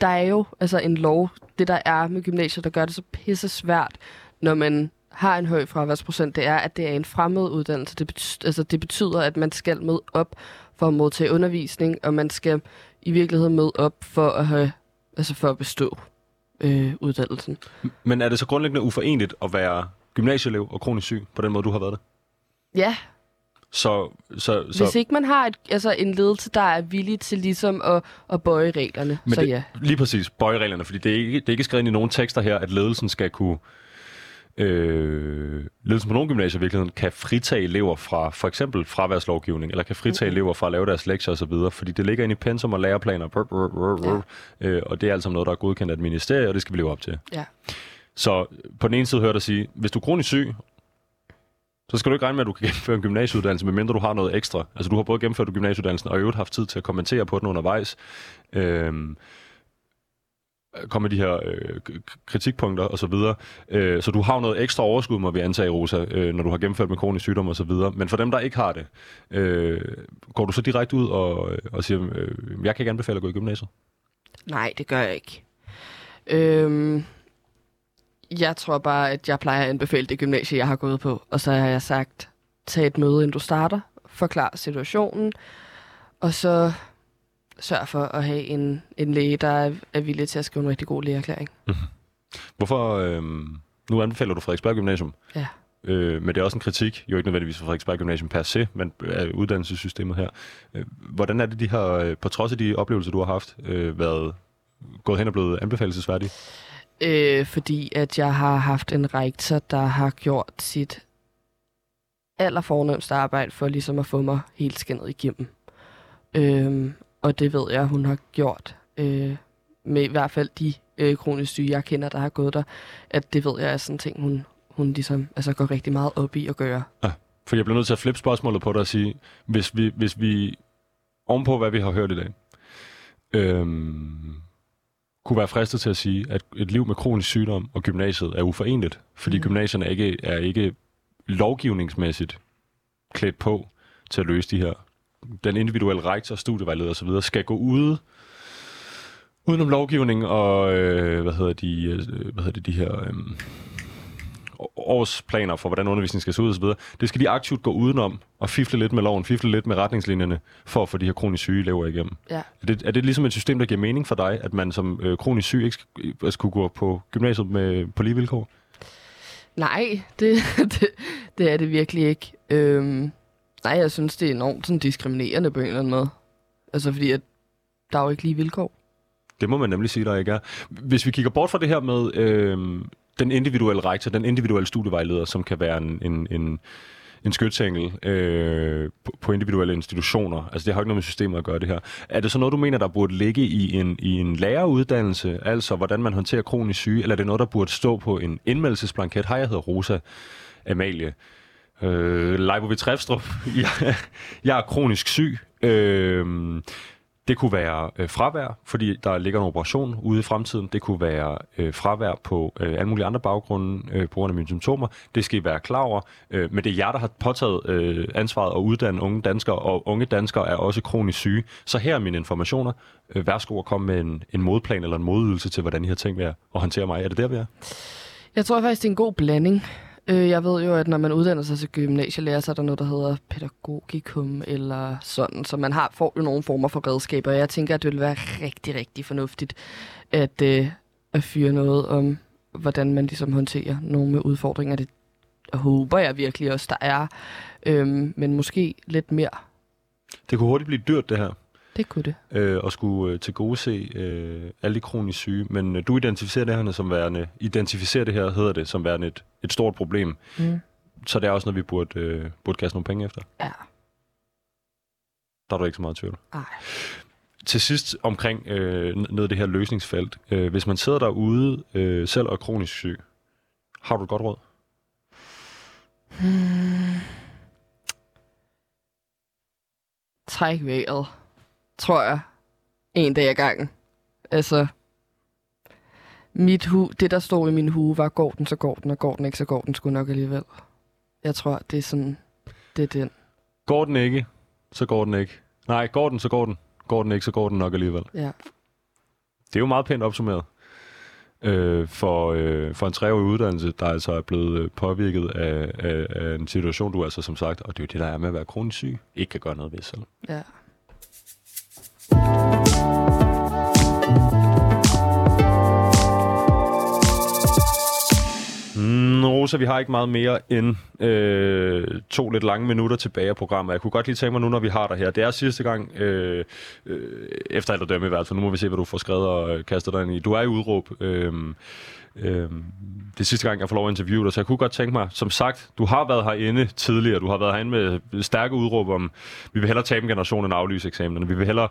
[0.00, 3.02] der er jo altså en lov, det der er med gymnasiet, der gør det så
[3.12, 3.96] pisse svært,
[4.40, 7.96] når man har en høj fraværsprocent, det er, at det er en fremmed uddannelse.
[7.96, 10.36] Det, betyder, altså, det betyder, at man skal møde op
[10.76, 12.60] for at modtage undervisning, og man skal
[13.02, 14.72] i virkeligheden møde op for at, have,
[15.16, 15.98] altså for at bestå
[16.60, 17.58] øh, uddannelsen.
[18.04, 21.62] Men er det så grundlæggende uforeneligt at være gymnasieelev og kronisk syg på den måde,
[21.62, 22.00] du har været det?
[22.80, 22.96] Ja,
[23.70, 27.38] Så, så, så hvis ikke man har et, altså en ledelse, der er villig til
[27.38, 28.02] ligesom at,
[28.32, 29.62] at bøje reglerne, Men så det, ja.
[29.82, 32.40] Lige præcis, bøjereglerne, fordi det er, ikke, det er ikke skrevet ind i nogen tekster
[32.40, 33.58] her, at ledelsen skal kunne...
[34.58, 39.82] Øh, ledelsen på nogle gymnasier i virkeligheden kan fritage elever fra for eksempel fraværslovgivning, eller
[39.82, 40.34] kan fritage Mhm.
[40.36, 43.28] elever fra at lave deres lektier osv., fordi det ligger inde i pensum og læreplaner,
[43.28, 44.20] brr, brr, brr, brr,
[44.60, 46.72] øh, og det er altså noget, der er godkendt af et ministerie, og det skal
[46.72, 47.18] vi leve op til.
[47.32, 47.44] Ja.
[48.16, 48.46] Så
[48.80, 50.54] på den ene side hører dig sige, hvis du er kronisk syg,
[51.90, 54.12] så skal du ikke regne med, at du kan gennemføre en gymnasieuddannelse, medmindre du har
[54.12, 54.66] noget ekstra.
[54.76, 57.38] Altså du har både gennemført gymnasieuddannelsen, og i øvrigt haft tid til at kommentere på
[57.38, 57.96] den undervejs.
[58.52, 59.16] Øhm,
[60.88, 61.80] komme med de her øh,
[62.26, 63.34] kritikpunkter og så videre.
[63.68, 66.50] Øh, så du har jo noget ekstra overskud, må vi antage, Rosa, øh, når du
[66.50, 67.92] har gennemført med kronisk sygdom og så videre.
[67.96, 68.86] Men for dem, der ikke har det,
[69.30, 69.80] øh,
[70.34, 73.22] går du så direkte ud og, øh, og siger, øh, jeg kan ikke anbefale at
[73.22, 73.68] gå i gymnasiet?
[74.46, 75.44] Nej, det gør jeg ikke.
[76.26, 77.04] Øhm,
[78.38, 81.22] jeg tror bare, at jeg plejer at anbefale det gymnasie, jeg har gået på.
[81.30, 82.28] Og så har jeg sagt,
[82.66, 83.80] tag et møde, inden du starter.
[84.06, 85.32] Forklar situationen.
[86.20, 86.72] Og så
[87.60, 90.70] sørg for at have en, en læge, der er, er villig til at skrive en
[90.70, 91.48] rigtig god lægeerklæring.
[92.56, 93.22] Hvorfor, øh,
[93.90, 95.46] nu anbefaler du Frederiksberg Gymnasium, Ja.
[95.84, 98.68] øh, men det er også en kritik, jo ikke nødvendigvis for Frederiksberg Gymnasium per se,
[98.74, 100.28] men af uddannelsessystemet her.
[100.74, 103.56] Øh, hvordan er det, de har, øh, på trods af de oplevelser, du har haft,
[103.64, 104.34] øh, været
[105.04, 106.30] gået hen og blevet anbefalesværdige?
[107.00, 111.04] Øh, fordi at jeg har haft en rektor, der har gjort sit
[112.38, 115.46] allerfornemmeste arbejde for ligesom at få mig helt skinnet igennem.
[116.34, 118.76] Øhm, og det ved jeg, hun har gjort.
[118.96, 119.36] Øh,
[119.84, 122.62] med i hvert fald de øh, kronisk syge, jeg kender, der har gået der.
[123.10, 126.12] At det ved jeg er sådan en ting, hun, hun ligesom altså går rigtig meget
[126.16, 126.82] op i at gøre.
[127.46, 129.14] For jeg bliver nødt til at flippe spørgsmålet på dig og sige,
[129.46, 130.54] hvis vi, hvis vi
[131.26, 132.28] ovenpå, hvad vi har hørt i dag,
[133.34, 134.34] øhm,
[135.24, 138.42] kunne være fristet til at sige, at et liv med kronisk sygdom og gymnasiet er
[138.42, 139.42] uforeneligt, fordi mm.
[139.42, 140.74] Gymnasierne ikke, er ikke
[141.26, 142.38] lovgivningsmæssigt
[143.14, 143.68] klædt på
[144.10, 144.87] til at løse de her
[145.44, 147.96] den individuelle rektor, studievejleder osv., skal gå ud
[149.46, 151.96] udenom lovgivning og, øh, hvad hedder de, øh,
[152.32, 153.00] hvad hedder det, de her...
[153.00, 153.14] Øh,
[154.76, 156.64] årsplaner for, hvordan undervisningen skal se ud osv.
[157.00, 160.40] Det skal de aktivt gå udenom og fifle lidt med loven, fifle lidt med retningslinjerne
[160.66, 162.12] for at få de her kronisk syge elever igennem.
[162.30, 162.42] Ja.
[162.62, 165.00] Er det, er det ligesom et system, der giver mening for dig, at man som
[165.02, 168.48] øh, kronisk syg ikke skal, øh, skulle gå på gymnasiet med, på lige vilkår?
[169.56, 170.86] Nej, det, det,
[171.38, 172.32] det er det virkelig ikke.
[172.50, 173.12] Øhm,
[173.68, 176.08] nej, jeg synes, det er enormt sådan, diskriminerende på en eller anden måde.
[176.72, 177.20] Altså, fordi at
[177.92, 178.72] der er jo ikke lige vilkår.
[179.40, 180.38] Det må man nemlig sige, der ikke er.
[180.70, 182.58] Hvis vi kigger bort fra det her med øh,
[183.18, 186.58] den individuelle rektor, den individuelle studievejleder, som kan være en, en, en,
[187.24, 190.48] en skytsengel øh, på, på individuelle institutioner.
[190.52, 191.78] Altså det har ikke noget med systemet at gøre det her.
[192.08, 195.76] Er det så noget, du mener, der burde ligge i en, i en læreruddannelse, altså
[195.76, 199.26] hvordan man håndterer kronisk syge, eller er det noget, der burde stå på en indmeldelsesblanket?
[199.26, 199.98] Hej, jeg hedder Rosa
[200.70, 201.14] Amalie.
[201.82, 203.22] Øh, Leibovitz Refstrup.
[203.62, 203.94] jeg,
[204.44, 205.38] jeg er kronisk syg.
[205.62, 206.26] Øh,
[207.28, 210.68] det kunne være øh, fravær, fordi der ligger en operation ude i fremtiden.
[210.72, 214.34] Det kunne være øh, fravær på øh, alle mulige andre baggrunde øh, på grund af
[214.34, 214.88] mine symptomer.
[215.14, 216.00] Det skal I være klar over.
[216.30, 219.88] Øh, men det er jer, der har påtaget øh, ansvaret at uddanne unge danskere, og
[219.88, 221.44] unge danskere er også kronisk syge.
[221.66, 222.72] Så her er mine informationer.
[223.14, 225.94] Øh, værsgo at komme med en, en modplan eller en modydelse til, hvordan I har
[225.94, 227.04] tænkt jer at håndtere mig.
[227.04, 227.44] Er det der, vi er?
[228.36, 229.62] Jeg tror faktisk, det er en god blanding.
[230.08, 232.78] Øh, jeg ved jo, at når man uddanner sig til gymnasielærer, så er der noget,
[232.78, 235.44] der hedder pædagogikum eller sådan.
[235.44, 237.32] Så man har, får jo nogle former for redskaber.
[237.32, 239.54] Jeg tænker, at det vil være rigtig, rigtig fornuftigt
[240.12, 240.70] at, øh,
[241.12, 242.18] at fyre noget om,
[242.52, 244.76] hvordan man ligesom håndterer nogle med udfordringer.
[244.76, 244.88] Det
[245.52, 247.06] håber jeg virkelig også, der er.
[247.66, 249.30] Øhm, men måske lidt mere.
[250.30, 251.30] Det kunne hurtigt blive dyrt, det her.
[251.78, 252.14] Det kunne det.
[252.30, 255.46] øh, og skulle øh, til gode se øh, alle de kronisk syge.
[255.50, 259.06] Men øh, du identificerer det her som værende, identificerer det her, hedder det, som værende
[259.06, 260.16] et, et stort problem.
[260.38, 260.60] Mm.
[261.06, 263.22] Så det er også noget, vi burde, øh, burde kaste nogle penge efter.
[263.40, 263.50] Ja.
[265.50, 266.18] Der er du ikke så meget tvivl.
[266.32, 266.40] Ej.
[267.46, 270.18] Til sidst omkring øh, ned det her løsningsfelt.
[270.30, 273.00] Øh, hvis man sidder derude øh, selv og er kronisk syg,
[273.82, 274.36] har du et godt råd?
[276.20, 277.00] Hmm.
[280.28, 281.06] Træk vejret,
[281.78, 282.20] tror jeg.
[282.94, 283.70] En dag ad gangen.
[284.30, 284.66] Altså,
[286.32, 288.98] mit hu det der stod i min hue var, går den, så går den, og
[288.98, 290.42] går den ikke, så går den sgu nok alligevel.
[291.24, 292.16] Jeg tror, det er sådan,
[292.76, 293.10] det er den.
[293.66, 294.26] Går den ikke,
[294.72, 295.40] så går den ikke.
[295.68, 296.58] Nej, går den, så går den.
[296.88, 298.04] Går den ikke, så går den nok alligevel.
[298.14, 298.30] Ja.
[299.48, 300.44] Det er jo meget pænt opsummeret.
[301.42, 306.06] Øh, for, øh, for en treårig uddannelse, der altså er blevet øh, påvirket af, af,
[306.10, 308.28] af en situation, du altså som sagt, og det er jo det, der er med
[308.28, 310.02] at være kronisk syg, ikke kan gøre noget ved selv.
[310.28, 310.42] Ja.
[319.26, 323.72] Rosa, vi har ikke meget mere end øh, to lidt lange minutter tilbage af programmet.
[323.72, 325.10] Jeg kunne godt lige tænke mig nu, når vi har dig her.
[325.10, 326.44] Det er sidste gang, øh,
[326.86, 328.38] øh, efter alt at dømme i hvert fald.
[328.38, 330.18] Nu må vi se, hvad du får skrevet og øh, kastet dig ind i.
[330.18, 330.88] Du er i udråb.
[331.00, 331.32] Øh,
[332.16, 332.50] øh,
[333.12, 334.92] det er sidste gang, jeg får lov at interviewe dig, så jeg kunne godt tænke
[334.92, 337.20] mig, som sagt, du har været herinde tidligere.
[337.20, 339.10] Du har været herinde med stærke udråb om,
[339.52, 341.28] vi vil hellere tabe en generation end aflyse eksamenerne.
[341.28, 341.68] Vi vil hellere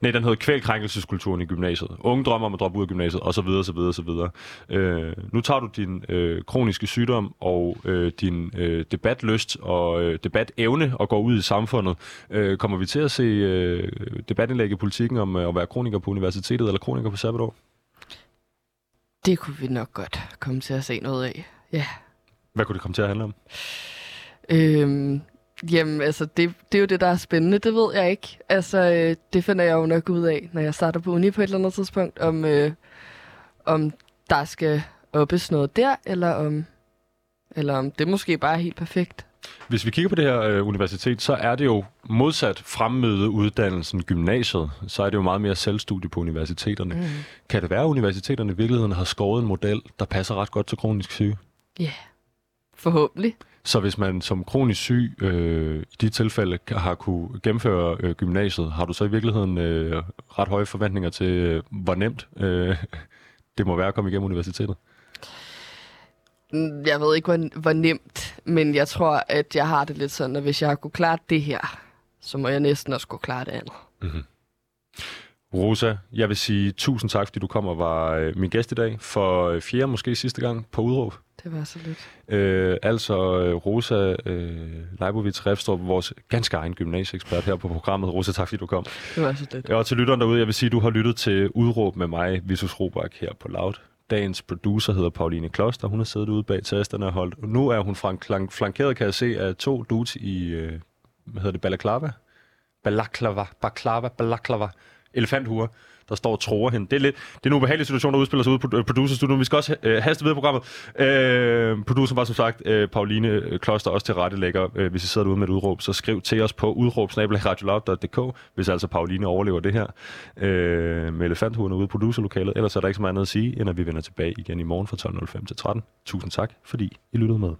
[0.00, 1.90] Nej, den hedder kvæl-krænkelseskulturen i gymnasiet.
[1.98, 4.30] Unge drømmer om at droppe ud af gymnasiet, og så videre, så videre, så videre.
[4.68, 10.18] Øh, nu tager du din øh, kroniske sygdom og øh, din øh, debatlyst og øh,
[10.24, 11.96] debatevne og går ud i samfundet.
[12.30, 13.92] Øh, kommer vi til at se øh,
[14.28, 17.54] debatindlæg i politikken om øh, at være kroniker på universitetet eller kroniker på sabbatår?
[19.26, 21.44] Det kunne vi nok godt komme til at se noget af.
[21.72, 21.86] Ja.
[22.52, 23.34] Hvad kunne det komme til at handle om?
[24.50, 25.20] Øhm,
[25.70, 27.58] jamen, altså, det, det er jo det, der er spændende.
[27.58, 28.38] Det ved jeg ikke.
[28.48, 31.40] Altså, øh, det finder jeg jo nok ud af, når jeg starter på uni på
[31.40, 32.72] et eller andet tidspunkt, om, øh,
[33.66, 33.92] om
[34.30, 34.82] der skal
[35.12, 36.64] oppes noget der, eller om,
[37.56, 39.26] eller om det måske bare er helt perfekt.
[39.68, 44.70] Hvis vi kigger på det her øh, universitet, så er det jo modsat fremmødeuddannelsen gymnasiet,
[44.86, 46.94] så er det jo meget mere selvstudie på universiteterne.
[46.94, 47.02] Mm.
[47.48, 50.66] Kan det være, at universiteterne i virkeligheden har skåret en model, der passer ret godt
[50.66, 51.38] til kronisk syge?
[51.78, 51.92] Ja, yeah.
[52.74, 53.36] forhåbentlig.
[53.64, 58.72] Så hvis man som kronisk syg øh, i de tilfælde har kunne gennemføre øh, gymnasiet,
[58.72, 62.76] har du så i virkeligheden øh, ret høje forventninger til, øh, hvor nemt øh,
[63.58, 64.76] det må være at komme igennem universitetet?
[66.52, 70.12] Mm, Jeg ved ikke, hvor, hvor nemt, men jeg tror, at jeg har det lidt
[70.12, 71.78] sådan, at hvis jeg har kunne klare det her,
[72.20, 73.72] så må jeg næsten også kunne klare det andet.
[74.02, 74.22] Mm-hmm.
[75.54, 78.74] Rosa, jeg vil sige tusind tak, fordi du kom og var øh, min gæst i
[78.74, 81.14] dag for øh, fjerde, måske sidste gang på Udråb.
[81.44, 82.10] Det var så lidt.
[82.28, 84.70] Øh, altså øh, Rosa øh,
[85.00, 88.12] Leibovitz Refstrup, vores ganske egen gymnasieekspert her på programmet.
[88.14, 88.84] Rosa, tak fordi du kom.
[89.14, 89.70] Det var så lidt.
[89.70, 92.40] Og til lytteren derude, jeg vil sige, at du har lyttet til Udråb med mig,
[92.44, 93.74] Vitus Robak, her på Loud.
[94.10, 95.88] Dagens producer hedder Pauline Kloster.
[95.88, 97.48] Hun har siddet ude bag tasterne og holdt.
[97.48, 100.72] Nu er hun flank- flankeret, kan jeg se, af to dudes i, øh,
[101.24, 102.10] hvad hedder det, balaclava?
[102.84, 104.68] balaklava, baklava, balaklava,
[105.14, 105.66] elefanthuer,
[106.10, 106.86] der står og tror hende.
[106.90, 109.40] Det er, lidt, det er en ubehagelig situation, der udspiller sig ude på producerstudiet, men
[109.40, 110.62] Vi skal også øh, haste videre programmet.
[110.98, 114.68] Øh, producer var som sagt øh, Pauline øh, Kloster, også til rettelægger.
[114.74, 117.10] Øh, hvis I sidder derude med et udråb, så skriv til os på udråb
[118.54, 119.86] hvis altså Pauline overlever det her
[120.36, 122.52] øh, med elefanthuerne ude i producerlokalet.
[122.56, 124.60] Ellers er der ikke så meget andet at sige, end at vi vender tilbage igen
[124.60, 124.96] i morgen fra
[125.36, 125.82] 12.05 til 13.
[126.04, 127.48] Tusind tak, fordi I lyttede med.